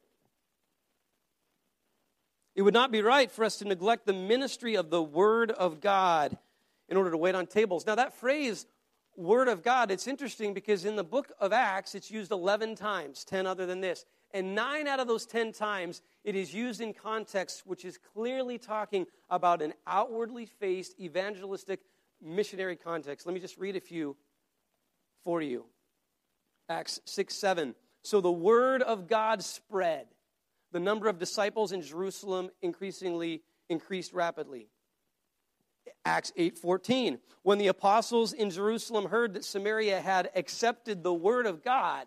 it 2.56 2.62
would 2.62 2.74
not 2.74 2.90
be 2.90 3.02
right 3.02 3.30
for 3.30 3.44
us 3.44 3.58
to 3.58 3.66
neglect 3.66 4.06
the 4.06 4.14
ministry 4.14 4.74
of 4.76 4.88
the 4.88 5.02
Word 5.02 5.50
of 5.50 5.80
God 5.80 6.36
in 6.88 6.96
order 6.96 7.10
to 7.10 7.18
wait 7.18 7.34
on 7.34 7.46
tables. 7.46 7.86
Now, 7.86 7.94
that 7.96 8.14
phrase, 8.14 8.64
Word 9.14 9.48
of 9.48 9.62
God, 9.62 9.90
it's 9.90 10.08
interesting 10.08 10.54
because 10.54 10.86
in 10.86 10.96
the 10.96 11.04
book 11.04 11.30
of 11.38 11.52
Acts, 11.52 11.94
it's 11.94 12.10
used 12.10 12.32
11 12.32 12.74
times, 12.74 13.24
10 13.24 13.46
other 13.46 13.66
than 13.66 13.82
this. 13.82 14.06
And 14.32 14.54
nine 14.54 14.88
out 14.88 15.00
of 15.00 15.06
those 15.06 15.26
ten 15.26 15.52
times, 15.52 16.02
it 16.24 16.34
is 16.34 16.52
used 16.52 16.80
in 16.80 16.92
context 16.92 17.66
which 17.66 17.84
is 17.84 17.98
clearly 17.98 18.58
talking 18.58 19.06
about 19.30 19.62
an 19.62 19.72
outwardly 19.86 20.46
faced 20.46 20.98
evangelistic 20.98 21.80
missionary 22.22 22.76
context. 22.76 23.26
Let 23.26 23.34
me 23.34 23.40
just 23.40 23.58
read 23.58 23.76
a 23.76 23.80
few 23.80 24.16
for 25.24 25.42
you. 25.42 25.66
Acts 26.68 27.00
6 27.04 27.34
7. 27.34 27.74
So 28.02 28.20
the 28.20 28.32
word 28.32 28.82
of 28.82 29.08
God 29.08 29.42
spread. 29.42 30.06
The 30.72 30.80
number 30.80 31.08
of 31.08 31.18
disciples 31.18 31.72
in 31.72 31.82
Jerusalem 31.82 32.50
increasingly 32.62 33.42
increased 33.68 34.12
rapidly. 34.12 34.68
Acts 36.04 36.32
8:14 36.36 37.18
When 37.42 37.58
the 37.58 37.68
apostles 37.68 38.32
in 38.32 38.50
Jerusalem 38.50 39.06
heard 39.06 39.34
that 39.34 39.44
Samaria 39.44 40.00
had 40.00 40.30
accepted 40.34 41.02
the 41.02 41.14
word 41.14 41.46
of 41.46 41.62
God 41.62 42.06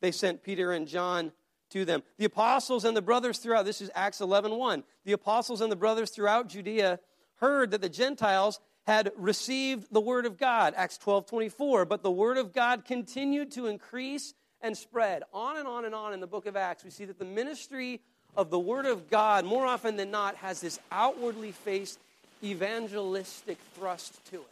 they 0.00 0.12
sent 0.12 0.42
Peter 0.42 0.72
and 0.72 0.86
John 0.86 1.32
to 1.70 1.84
them. 1.84 2.02
The 2.18 2.26
apostles 2.26 2.84
and 2.84 2.96
the 2.96 3.02
brothers 3.02 3.38
throughout, 3.38 3.64
this 3.64 3.80
is 3.80 3.90
Acts 3.94 4.20
11 4.20 4.56
1. 4.56 4.84
The 5.04 5.12
apostles 5.12 5.60
and 5.60 5.72
the 5.72 5.76
brothers 5.76 6.10
throughout 6.10 6.48
Judea 6.48 7.00
heard 7.36 7.70
that 7.70 7.80
the 7.80 7.88
Gentiles 7.88 8.60
had 8.86 9.10
received 9.16 9.92
the 9.92 10.00
word 10.00 10.26
of 10.26 10.36
God, 10.36 10.74
Acts 10.76 10.98
12 10.98 11.26
24. 11.26 11.84
But 11.86 12.02
the 12.02 12.10
word 12.10 12.38
of 12.38 12.52
God 12.52 12.84
continued 12.84 13.50
to 13.52 13.66
increase 13.66 14.34
and 14.62 14.76
spread. 14.76 15.22
On 15.32 15.56
and 15.56 15.66
on 15.66 15.84
and 15.84 15.94
on 15.94 16.12
in 16.12 16.20
the 16.20 16.26
book 16.26 16.46
of 16.46 16.56
Acts, 16.56 16.84
we 16.84 16.90
see 16.90 17.04
that 17.04 17.18
the 17.18 17.24
ministry 17.24 18.00
of 18.36 18.50
the 18.50 18.58
word 18.58 18.86
of 18.86 19.10
God, 19.10 19.44
more 19.44 19.66
often 19.66 19.96
than 19.96 20.10
not, 20.10 20.36
has 20.36 20.60
this 20.60 20.78
outwardly 20.92 21.52
faced 21.52 21.98
evangelistic 22.42 23.58
thrust 23.74 24.24
to 24.30 24.36
it. 24.36 24.46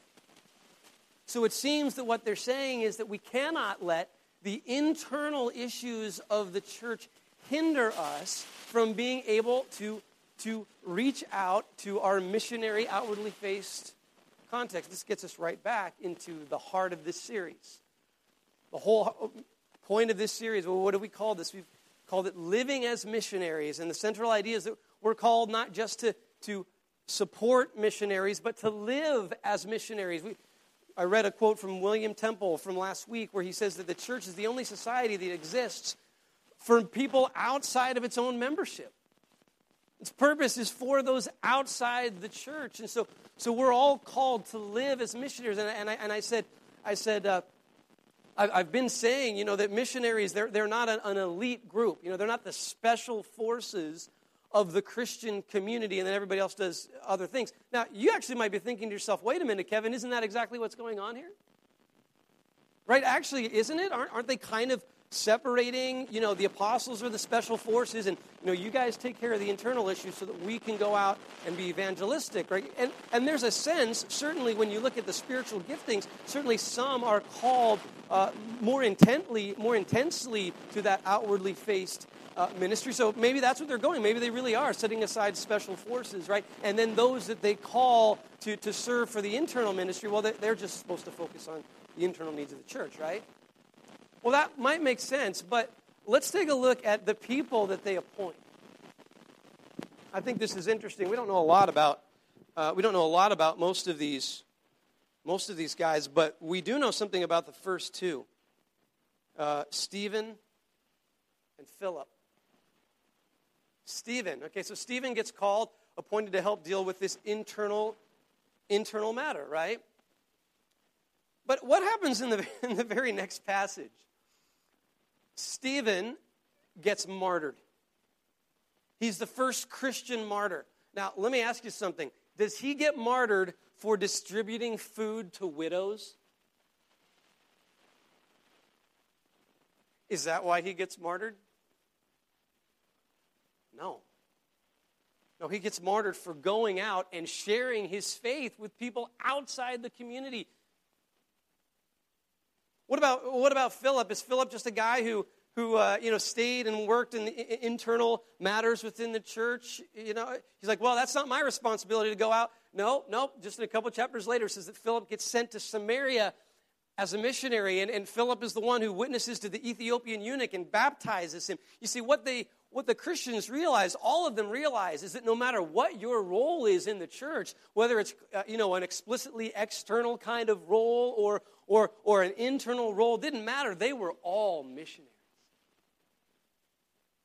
So 1.27 1.45
it 1.45 1.53
seems 1.53 1.95
that 1.95 2.05
what 2.05 2.25
they're 2.25 2.37
saying 2.37 2.83
is 2.83 2.97
that 2.99 3.09
we 3.09 3.19
cannot 3.19 3.85
let 3.85 4.09
the 4.43 4.63
internal 4.67 5.51
issues 5.55 6.19
of 6.31 6.53
the 6.53 6.61
church 6.61 7.09
hinder 7.49 7.93
us 7.93 8.47
from 8.67 8.93
being 8.93 9.23
able 9.27 9.67
to, 9.73 10.03
to 10.39 10.67
reach 10.85 11.25
out 11.33 11.67
to 11.79 12.01
our 12.01 12.21
missionary, 12.21 12.87
outwardly 12.89 13.31
faced 13.31 13.95
context. 14.51 14.91
This 14.91 15.03
gets 15.03 15.25
us 15.25 15.39
right 15.39 15.63
back 15.63 15.95
into 16.01 16.47
the 16.49 16.59
heart 16.59 16.93
of 16.93 17.05
this 17.05 17.21
series. 17.21 17.81
The 18.71 18.79
whole 18.79 19.33
point 19.87 20.11
of 20.11 20.19
this 20.19 20.33
series, 20.33 20.67
well, 20.67 20.81
what 20.81 20.93
do 20.93 20.99
we 20.99 21.09
call 21.09 21.35
this? 21.35 21.53
We've 21.53 21.65
called 22.09 22.27
it 22.27 22.37
Living 22.37 22.85
as 22.85 23.07
Missionaries. 23.07 23.81
And 23.81 23.91
the 23.91 23.95
central 23.95 24.31
idea 24.31 24.57
is 24.57 24.65
that 24.65 24.77
we're 25.03 25.15
called 25.15 25.51
not 25.51 25.73
just 25.73 26.01
to, 26.01 26.15
to 26.43 26.67
support 27.07 27.79
missionaries, 27.79 28.41
but 28.41 28.59
to 28.59 28.71
live 28.71 29.33
as 29.43 29.67
missionaries. 29.67 30.23
We, 30.23 30.37
I 30.97 31.05
read 31.05 31.27
a 31.27 31.31
quote 31.31 31.59
from 31.59 31.81
William 31.81 32.15
Temple 32.15 32.59
from 32.59 32.77
last 32.77 33.09
week 33.09 33.31
where 33.33 33.43
he 33.43 33.53
says 33.53 33.77
that 33.77 33.87
the 33.87 33.95
church 33.95 34.27
is 34.27 34.35
the 34.35 34.47
only 34.47 34.65
society 34.65 35.17
that 35.17 35.33
exists 35.33 35.97
for 36.59 36.83
people 36.83 37.31
outside 37.35 37.97
of 37.97 38.05
its 38.05 38.17
own 38.17 38.39
membership. 38.39 38.93
Its 40.01 40.11
purpose 40.11 40.57
is 40.57 40.71
for 40.71 41.03
those 41.03 41.29
outside 41.43 42.21
the 42.21 42.29
church. 42.29 42.81
And 42.81 42.89
so, 42.89 43.07
so 43.37 43.53
we're 43.53 43.73
all 43.73 43.99
called 43.99 44.47
to 44.47 44.59
live 44.59 45.01
as 45.01 45.15
missionaries. 45.15 45.59
And, 45.59 45.69
and, 45.69 45.91
I, 45.91 45.95
and 45.95 46.13
I 46.13 46.21
said, 46.21 46.45
I 46.85 46.95
said 46.95 47.27
uh, 47.27 47.41
I've 48.37 48.73
been 48.73 48.89
saying, 48.89 49.37
you 49.37 49.45
know, 49.45 49.55
that 49.55 49.71
missionaries, 49.71 50.33
they're, 50.33 50.51
they're 50.51 50.67
not 50.67 50.89
an, 50.89 50.99
an 51.05 51.17
elite 51.17 51.69
group. 51.69 52.01
You 52.03 52.11
know, 52.11 52.17
they're 52.17 52.27
not 52.27 52.43
the 52.43 52.53
special 52.53 53.23
forces 53.23 54.11
of 54.51 54.73
the 54.73 54.83
Christian 54.83 55.43
community, 55.43 55.99
and 55.99 56.07
then 56.07 56.15
everybody 56.15 56.41
else 56.41 56.55
does 56.55 56.89
other 57.07 57.27
things. 57.27 57.53
Now, 57.73 57.87
you 57.93 58.13
actually 58.15 58.37
might 58.37 58.53
be 58.53 58.59
thinking 58.59 58.89
to 58.89 58.93
yourself, 58.93 59.23
wait 59.23 59.43
a 59.43 59.45
minute, 59.45 59.69
Kevin, 59.69 59.95
isn't 59.95 60.11
that 60.11 60.23
exactly 60.23 60.59
what's 60.59 60.75
going 60.75 60.99
on 60.99 61.17
here? 61.17 61.31
Right? 62.87 63.03
Actually, 63.05 63.55
isn't 63.55 63.79
it? 63.79 63.93
Aren't, 63.93 64.13
aren't 64.13 64.29
they 64.29 64.37
kind 64.37 64.71
of 64.73 64.85
separating, 65.15 66.07
you 66.11 66.21
know, 66.21 66.35
the 66.35 66.45
apostles 66.45 67.03
or 67.03 67.09
the 67.09 67.19
special 67.19 67.57
forces, 67.57 68.07
and, 68.07 68.17
you 68.43 68.47
know, 68.47 68.53
you 68.53 68.71
guys 68.71 68.97
take 68.97 69.21
care 69.21 69.33
of 69.33 69.41
the 69.41 69.51
internal 69.51 69.89
issues 69.89 70.15
so 70.15 70.27
that 70.27 70.41
we 70.43 70.59
can 70.59 70.77
go 70.77 70.95
out 70.95 71.19
and 71.47 71.57
be 71.57 71.69
evangelistic, 71.69 72.51
right? 72.51 72.71
And, 72.79 72.91
and 73.13 73.27
there's 73.27 73.43
a 73.43 73.51
sense, 73.51 74.05
certainly 74.09 74.55
when 74.55 74.71
you 74.71 74.81
look 74.81 74.99
at 74.99 75.07
the 75.07 75.13
spiritual 75.13 75.61
giftings, 75.61 76.07
certainly 76.27 76.57
some 76.57 77.05
are 77.05 77.21
called 77.21 77.81
uh, 78.11 78.31
more 78.61 78.83
intently, 78.83 79.55
more 79.57 79.77
intensely 79.77 80.53
to 80.73 80.83
that 80.83 81.01
outwardly 81.07 81.55
faced 81.55 82.07
uh, 82.37 82.49
ministry. 82.59 82.93
So 82.93 83.15
maybe 83.17 83.41
that's 83.41 83.61
what 83.61 83.69
they're 83.69 83.79
going. 83.79 84.03
Maybe 84.03 84.19
they 84.19 84.31
really 84.31 84.55
are 84.55 84.73
setting 84.73 85.03
aside 85.05 85.37
special 85.37 85.77
forces, 85.77 86.29
right? 86.29 86.45
And 86.63 86.79
then 86.79 86.97
those 86.97 87.29
that 87.29 87.43
they 87.43 87.55
call 87.55 88.19
to, 88.41 88.57
to 88.57 88.73
serve 88.73 89.09
for 89.09 89.23
the 89.23 89.37
internal 89.37 89.73
ministry, 89.73 90.11
well, 90.11 90.23
they're 90.23 90.55
just 90.55 90.79
supposed 90.79 91.05
to 91.05 91.11
focus 91.11 91.49
on 91.49 91.63
the 91.97 92.05
internal 92.05 92.33
needs 92.33 92.53
of 92.53 92.59
the 92.59 92.69
church, 92.69 92.99
right? 92.99 93.23
Well, 94.25 94.33
that 94.33 94.59
might 94.59 94.83
make 94.83 95.01
sense, 95.01 95.43
but 95.43 95.71
let's 96.07 96.31
take 96.31 96.49
a 96.49 96.55
look 96.55 96.87
at 96.87 97.05
the 97.05 97.15
people 97.15 97.67
that 97.67 97.85
they 97.85 97.97
appoint. 97.97 98.37
I 100.15 100.21
think 100.21 100.39
this 100.39 100.57
is 100.57 100.67
interesting. 100.67 101.11
We 101.11 101.17
don't 101.17 101.29
know 101.29 101.37
a 101.37 101.45
lot 101.45 101.69
about 101.69 102.01
uh, 102.57 102.73
we 102.75 102.83
don't 102.83 102.95
know 102.95 103.05
a 103.05 103.07
lot 103.07 103.33
about 103.33 103.59
most 103.59 103.87
of 103.87 103.99
these 103.99 104.43
most 105.27 105.51
of 105.51 105.59
these 105.59 105.75
guys, 105.75 106.09
but 106.09 106.39
we 106.41 106.63
do 106.63 106.79
know 106.79 106.91
something 106.91 107.23
about 107.23 107.45
the 107.45 107.53
first 107.53 107.93
two, 107.93 108.25
uh, 109.39 109.65
Stephen 109.69 110.37
and 111.59 111.69
Philip. 111.79 112.09
Stephen. 113.85 114.43
Okay, 114.45 114.63
so 114.63 114.75
Stephen 114.75 115.13
gets 115.13 115.31
called, 115.31 115.69
appointed 115.99 116.33
to 116.33 116.41
help 116.41 116.65
deal 116.65 116.83
with 116.83 116.99
this 116.99 117.19
internal, 117.27 117.95
internal 118.71 119.13
matter, 119.13 119.45
right? 119.51 119.83
But 121.47 121.63
what 121.63 121.83
happens 121.83 122.23
in 122.23 122.31
the, 122.31 122.47
in 122.63 122.79
the 122.79 122.85
very 122.85 123.13
next 123.13 123.45
passage? 123.45 123.91
Stephen 125.37 126.17
gets 126.81 127.07
martyred. 127.07 127.57
He's 128.99 129.19
the 129.19 129.27
first 129.27 129.69
Christian 129.69 130.25
martyr. 130.25 130.67
Now, 130.95 131.13
let 131.17 131.33
me 131.33 131.43
ask 131.43 131.65
you 131.65 131.71
something. 131.71 132.11
Does 132.37 132.59
he 132.59 132.75
get 132.75 132.97
martyred 132.97 133.55
for 133.77 133.97
distributing 133.97 134.79
food 134.79 135.33
to 135.35 135.47
widows? 135.47 136.17
Is 140.09 140.25
that 140.25 140.45
why 140.45 140.61
he 140.61 140.75
gets 140.75 140.99
martyred? 140.99 141.35
No. 143.77 144.01
No, 145.41 145.49
he 145.49 145.59
gets 145.59 145.83
martyred 145.83 146.17
for 146.17 146.35
going 146.35 146.79
out 146.79 147.09
and 147.13 147.29
sharing 147.29 147.89
his 147.89 148.15
faith 148.15 148.59
with 148.59 148.79
people 148.79 149.11
outside 149.23 149.83
the 149.83 149.91
community. 149.91 150.47
What 152.87 152.99
about, 152.99 153.33
what 153.33 153.53
about 153.53 153.73
Philip? 153.73 154.11
Is 154.11 154.21
Philip 154.21 154.51
just 154.51 154.67
a 154.67 154.71
guy 154.71 155.03
who, 155.03 155.27
who 155.57 155.77
uh, 155.77 155.97
you 156.03 156.11
know, 156.11 156.19
stayed 156.19 156.67
and 156.67 156.87
worked 156.87 157.15
in 157.15 157.25
the 157.25 157.65
internal 157.65 158.23
matters 158.39 158.83
within 158.83 159.13
the 159.13 159.21
church? 159.21 159.81
You 159.95 160.15
know, 160.15 160.37
he's 160.61 160.69
like, 160.69 160.81
well, 160.81 160.95
that's 160.95 161.15
not 161.15 161.29
my 161.29 161.41
responsibility 161.41 162.11
to 162.11 162.17
go 162.17 162.31
out. 162.31 162.51
No, 162.75 163.05
no. 163.09 163.31
Just 163.43 163.59
in 163.59 163.65
a 163.65 163.69
couple 163.69 163.91
chapters 163.91 164.27
later, 164.27 164.49
says 164.49 164.67
that 164.67 164.77
Philip 164.77 165.09
gets 165.09 165.25
sent 165.25 165.53
to 165.53 165.61
Samaria 165.61 166.35
as 166.97 167.13
a 167.13 167.19
missionary, 167.19 167.81
and, 167.81 167.91
and 167.91 168.09
Philip 168.09 168.43
is 168.45 168.53
the 168.53 168.61
one 168.61 168.81
who 168.81 168.93
witnesses 168.93 169.41
to 169.41 169.49
the 169.49 169.69
Ethiopian 169.69 170.21
eunuch 170.21 170.55
and 170.55 170.71
baptizes 170.71 171.49
him. 171.49 171.59
You 171.81 171.89
see, 171.89 172.01
what 172.01 172.25
they 172.25 172.47
what 172.71 172.87
the 172.89 172.95
Christians 172.95 173.49
realize, 173.49 173.95
all 173.95 174.27
of 174.27 174.35
them 174.35 174.51
realize, 174.51 175.05
is 175.05 175.13
that 175.13 175.25
no 175.25 175.37
matter 175.37 175.63
what 175.63 176.01
your 176.01 176.21
role 176.25 176.67
is 176.67 176.89
in 176.89 176.99
the 176.99 177.07
church, 177.07 177.55
whether 177.73 178.01
it's 178.01 178.15
uh, 178.35 178.43
you 178.47 178.57
know 178.57 178.75
an 178.75 178.83
explicitly 178.83 179.53
external 179.57 180.19
kind 180.19 180.49
of 180.49 180.69
role 180.69 181.15
or 181.17 181.43
or 181.67 181.91
or 182.05 182.23
an 182.23 182.33
internal 182.37 182.95
role, 182.95 183.17
didn't 183.17 183.45
matter. 183.45 183.75
They 183.75 183.93
were 183.93 184.15
all 184.23 184.63
missionaries. 184.63 185.11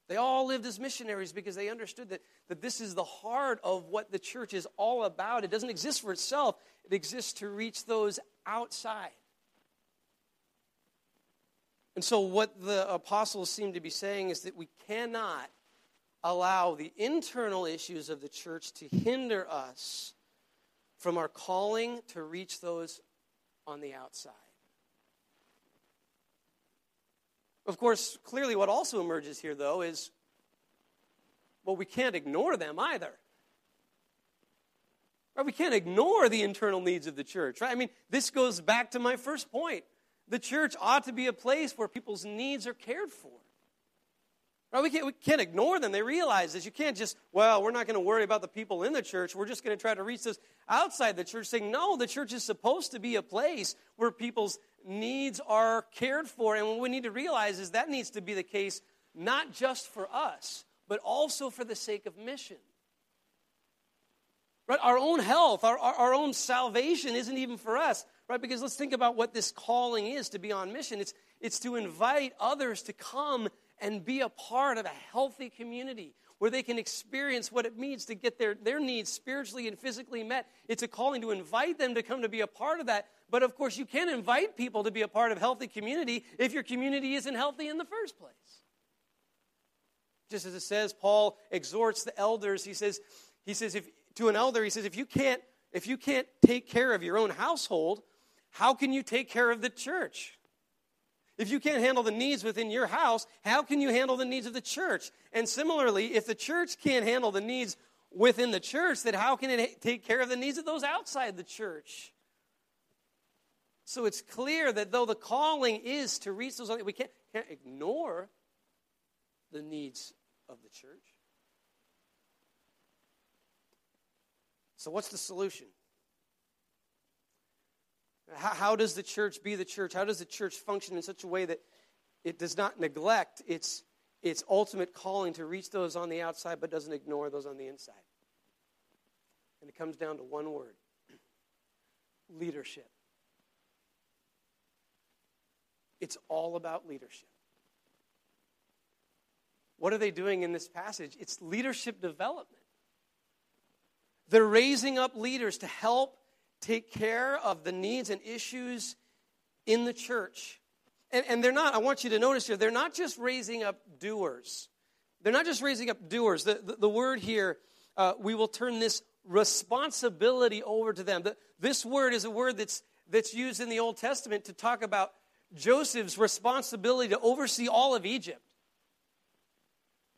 They 0.09 0.15
all 0.15 0.47
lived 0.47 0.65
as 0.65 0.79
missionaries 0.79 1.31
because 1.31 1.55
they 1.55 1.69
understood 1.69 2.09
that, 2.09 2.21
that 2.47 2.61
this 2.61 2.81
is 2.81 2.95
the 2.95 3.03
heart 3.03 3.59
of 3.63 3.85
what 3.89 4.11
the 4.11 4.17
church 4.17 4.55
is 4.55 4.67
all 4.75 5.03
about. 5.03 5.43
It 5.43 5.51
doesn't 5.51 5.69
exist 5.69 6.01
for 6.01 6.11
itself, 6.11 6.55
it 6.83 6.93
exists 6.93 7.33
to 7.33 7.47
reach 7.47 7.85
those 7.85 8.19
outside. 8.45 9.11
And 11.95 12.03
so, 12.03 12.21
what 12.21 12.59
the 12.61 12.91
apostles 12.91 13.49
seem 13.49 13.73
to 13.73 13.79
be 13.79 13.89
saying 13.89 14.31
is 14.31 14.41
that 14.41 14.55
we 14.55 14.67
cannot 14.87 15.49
allow 16.23 16.73
the 16.73 16.91
internal 16.97 17.65
issues 17.65 18.09
of 18.09 18.21
the 18.21 18.29
church 18.29 18.73
to 18.73 18.87
hinder 18.87 19.47
us 19.49 20.13
from 20.97 21.17
our 21.17 21.27
calling 21.27 22.01
to 22.09 22.23
reach 22.23 22.61
those 22.61 22.99
on 23.67 23.81
the 23.81 23.93
outside. 23.93 24.33
Of 27.65 27.77
course, 27.77 28.17
clearly, 28.23 28.55
what 28.55 28.69
also 28.69 28.99
emerges 28.99 29.39
here, 29.39 29.55
though, 29.55 29.81
is 29.81 30.11
well, 31.65 31.75
we 31.75 31.85
can't 31.85 32.15
ignore 32.15 32.57
them 32.57 32.79
either. 32.79 33.11
Right? 35.35 35.45
We 35.45 35.51
can't 35.51 35.73
ignore 35.73 36.27
the 36.29 36.41
internal 36.41 36.81
needs 36.81 37.05
of 37.05 37.15
the 37.15 37.23
church. 37.23 37.61
Right? 37.61 37.71
I 37.71 37.75
mean, 37.75 37.89
this 38.09 38.31
goes 38.31 38.59
back 38.59 38.91
to 38.91 38.99
my 38.99 39.17
first 39.17 39.51
point 39.51 39.83
the 40.27 40.39
church 40.39 40.75
ought 40.79 41.05
to 41.05 41.11
be 41.11 41.27
a 41.27 41.33
place 41.33 41.73
where 41.75 41.87
people's 41.87 42.23
needs 42.23 42.67
are 42.67 42.73
cared 42.73 43.09
for. 43.09 43.31
Right? 44.71 44.83
We, 44.83 44.89
can't, 44.91 45.05
we 45.05 45.13
can't 45.13 45.41
ignore 45.41 45.79
them. 45.79 45.91
They 45.91 46.03
realize 46.03 46.53
this. 46.53 46.63
You 46.63 46.71
can't 46.71 46.95
just, 46.95 47.17
well, 47.31 47.63
we're 47.63 47.71
not 47.71 47.87
going 47.87 47.95
to 47.95 47.99
worry 47.99 48.23
about 48.23 48.41
the 48.41 48.47
people 48.47 48.83
in 48.83 48.93
the 48.93 49.01
church. 49.01 49.35
We're 49.35 49.47
just 49.47 49.63
going 49.63 49.75
to 49.75 49.81
try 49.81 49.95
to 49.95 50.03
reach 50.03 50.23
those 50.23 50.39
outside 50.67 51.15
the 51.15 51.23
church, 51.23 51.47
saying, 51.47 51.71
no, 51.71 51.97
the 51.97 52.05
church 52.05 52.33
is 52.33 52.43
supposed 52.43 52.91
to 52.91 52.99
be 52.99 53.15
a 53.15 53.23
place 53.23 53.75
where 53.95 54.11
people's 54.11 54.59
needs 54.85 55.39
are 55.47 55.85
cared 55.95 56.27
for. 56.27 56.55
And 56.55 56.67
what 56.67 56.79
we 56.79 56.89
need 56.89 57.03
to 57.03 57.11
realize 57.11 57.59
is 57.59 57.71
that 57.71 57.89
needs 57.89 58.11
to 58.11 58.21
be 58.21 58.35
the 58.35 58.43
case 58.43 58.81
not 59.15 59.53
just 59.53 59.87
for 59.87 60.07
us, 60.13 60.65
but 60.87 60.99
also 61.03 61.49
for 61.49 61.63
the 61.63 61.75
sake 61.75 62.05
of 62.05 62.17
mission. 62.17 62.57
Right? 64.67 64.79
Our 64.83 64.99
own 64.99 65.19
health, 65.19 65.63
our, 65.63 65.79
our, 65.79 65.93
our 65.95 66.13
own 66.13 66.33
salvation 66.33 67.15
isn't 67.15 67.37
even 67.37 67.57
for 67.57 67.75
us 67.75 68.05
right? 68.29 68.39
Because 68.39 68.61
let's 68.61 68.75
think 68.75 68.93
about 68.93 69.15
what 69.15 69.33
this 69.33 69.51
calling 69.51 70.05
is 70.05 70.29
to 70.29 70.39
be 70.39 70.51
on 70.51 70.71
mission. 70.71 71.01
It's, 71.01 71.13
it's 71.41 71.59
to 71.61 71.75
invite 71.75 72.33
others 72.39 72.83
to 72.83 72.93
come 72.93 73.49
and 73.81 74.03
be 74.03 74.21
a 74.21 74.29
part 74.29 74.77
of 74.77 74.85
a 74.85 74.91
healthy 75.11 75.49
community 75.49 76.13
where 76.39 76.49
they 76.49 76.63
can 76.63 76.79
experience 76.79 77.51
what 77.51 77.65
it 77.65 77.77
means 77.77 78.05
to 78.05 78.15
get 78.15 78.39
their, 78.39 78.55
their 78.55 78.79
needs 78.79 79.11
spiritually 79.11 79.67
and 79.67 79.77
physically 79.77 80.23
met. 80.23 80.47
It's 80.67 80.83
a 80.83 80.87
calling 80.87 81.21
to 81.21 81.31
invite 81.31 81.77
them 81.77 81.95
to 81.95 82.01
come 82.01 82.21
to 82.21 82.29
be 82.29 82.41
a 82.41 82.47
part 82.47 82.79
of 82.79 82.87
that. 82.87 83.07
But 83.29 83.43
of 83.43 83.55
course, 83.55 83.77
you 83.77 83.85
can't 83.85 84.09
invite 84.09 84.55
people 84.55 84.85
to 84.85 84.91
be 84.91 85.01
a 85.01 85.07
part 85.07 85.31
of 85.31 85.37
healthy 85.37 85.67
community 85.67 86.23
if 86.37 86.53
your 86.53 86.63
community 86.63 87.15
isn't 87.15 87.35
healthy 87.35 87.67
in 87.67 87.77
the 87.77 87.85
first 87.85 88.17
place. 88.17 88.31
Just 90.31 90.45
as 90.45 90.55
it 90.55 90.61
says, 90.61 90.93
Paul 90.93 91.37
exhorts 91.51 92.03
the 92.03 92.17
elders. 92.17 92.63
He 92.63 92.73
says, 92.73 93.01
he 93.45 93.53
says 93.53 93.75
if, 93.75 93.89
to 94.15 94.29
an 94.29 94.35
elder, 94.35 94.63
he 94.63 94.69
says, 94.69 94.85
if 94.85 94.95
you 94.95 95.05
can't, 95.05 95.41
if 95.73 95.87
you 95.87 95.97
can't 95.97 96.27
take 96.45 96.69
care 96.69 96.93
of 96.93 97.03
your 97.03 97.17
own 97.17 97.31
household, 97.31 98.01
how 98.51 98.73
can 98.73 98.93
you 98.93 99.03
take 99.03 99.29
care 99.29 99.51
of 99.51 99.61
the 99.61 99.69
church? 99.69 100.38
If 101.39 101.49
you 101.49 101.61
can't 101.61 101.81
handle 101.81 102.03
the 102.03 102.11
needs 102.11 102.43
within 102.43 102.69
your 102.69 102.85
house, 102.85 103.25
how 103.45 103.63
can 103.63 103.79
you 103.79 103.89
handle 103.89 104.17
the 104.17 104.25
needs 104.25 104.45
of 104.45 104.51
the 104.51 104.59
church? 104.59 105.09
And 105.31 105.47
similarly, 105.47 106.15
if 106.15 106.25
the 106.25 106.35
church 106.35 106.77
can't 106.83 107.05
handle 107.05 107.31
the 107.31 107.39
needs 107.39 107.77
within 108.11 108.51
the 108.51 108.59
church, 108.59 109.03
then 109.03 109.13
how 109.13 109.37
can 109.37 109.49
it 109.49 109.81
take 109.81 110.05
care 110.05 110.19
of 110.19 110.27
the 110.27 110.35
needs 110.35 110.57
of 110.57 110.65
those 110.65 110.83
outside 110.83 111.37
the 111.37 111.43
church? 111.43 112.11
So 113.85 114.03
it's 114.03 114.21
clear 114.21 114.73
that 114.73 114.91
though 114.91 115.05
the 115.05 115.15
calling 115.15 115.77
is 115.77 116.19
to 116.19 116.33
reach 116.33 116.57
those, 116.57 116.69
we 116.83 116.91
can't, 116.91 117.09
can't 117.33 117.47
ignore 117.49 118.29
the 119.53 119.61
needs 119.61 120.13
of 120.49 120.57
the 120.61 120.69
church. 120.69 121.15
So, 124.75 124.91
what's 124.91 125.09
the 125.09 125.17
solution? 125.17 125.67
How, 128.35 128.53
how 128.53 128.75
does 128.75 128.93
the 128.93 129.03
church 129.03 129.43
be 129.43 129.55
the 129.55 129.65
church? 129.65 129.93
How 129.93 130.05
does 130.05 130.19
the 130.19 130.25
church 130.25 130.55
function 130.55 130.95
in 130.95 131.01
such 131.01 131.23
a 131.23 131.27
way 131.27 131.45
that 131.45 131.59
it 132.23 132.37
does 132.37 132.57
not 132.57 132.79
neglect 132.79 133.41
its, 133.47 133.83
its 134.21 134.43
ultimate 134.49 134.93
calling 134.93 135.33
to 135.33 135.45
reach 135.45 135.71
those 135.71 135.95
on 135.95 136.09
the 136.09 136.21
outside 136.21 136.59
but 136.59 136.71
doesn't 136.71 136.93
ignore 136.93 137.29
those 137.29 137.45
on 137.45 137.57
the 137.57 137.67
inside? 137.67 137.95
And 139.61 139.69
it 139.69 139.75
comes 139.75 139.97
down 139.97 140.17
to 140.17 140.23
one 140.23 140.51
word 140.51 140.75
leadership. 142.37 142.89
It's 145.99 146.17
all 146.27 146.55
about 146.55 146.87
leadership. 146.87 147.27
what 149.77 149.93
are 149.93 149.97
they 149.97 150.11
doing 150.11 150.43
in 150.43 150.51
this 150.51 150.67
passage? 150.67 151.17
It's 151.19 151.41
leadership 151.41 152.01
development. 152.01 152.47
They're 154.29 154.45
raising 154.45 154.99
up 154.99 155.15
leaders 155.15 155.57
to 155.59 155.67
help 155.67 156.18
take 156.61 156.91
care 156.91 157.37
of 157.37 157.63
the 157.63 157.71
needs 157.71 158.09
and 158.09 158.21
issues 158.23 158.95
in 159.65 159.85
the 159.85 159.93
church. 159.93 160.59
And, 161.11 161.25
and 161.27 161.43
they're 161.43 161.51
not, 161.51 161.73
I 161.73 161.79
want 161.79 162.03
you 162.03 162.09
to 162.11 162.19
notice 162.19 162.47
here, 162.47 162.57
they're 162.57 162.71
not 162.71 162.93
just 162.93 163.17
raising 163.17 163.63
up 163.63 163.79
doers. 163.99 164.69
They're 165.21 165.33
not 165.33 165.45
just 165.45 165.61
raising 165.61 165.89
up 165.89 166.09
doers. 166.09 166.43
The, 166.43 166.61
the, 166.63 166.75
the 166.75 166.89
word 166.89 167.19
here, 167.19 167.57
uh, 167.97 168.13
we 168.19 168.35
will 168.35 168.47
turn 168.47 168.79
this 168.79 169.01
responsibility 169.25 170.63
over 170.63 170.93
to 170.93 171.03
them. 171.03 171.23
The, 171.23 171.35
this 171.59 171.85
word 171.85 172.13
is 172.13 172.25
a 172.25 172.29
word 172.29 172.57
that's, 172.57 172.83
that's 173.09 173.33
used 173.33 173.59
in 173.59 173.69
the 173.69 173.79
Old 173.79 173.97
Testament 173.97 174.45
to 174.45 174.53
talk 174.53 174.81
about 174.81 175.11
Joseph's 175.53 176.17
responsibility 176.17 177.09
to 177.09 177.19
oversee 177.19 177.67
all 177.67 177.95
of 177.95 178.05
Egypt. 178.05 178.41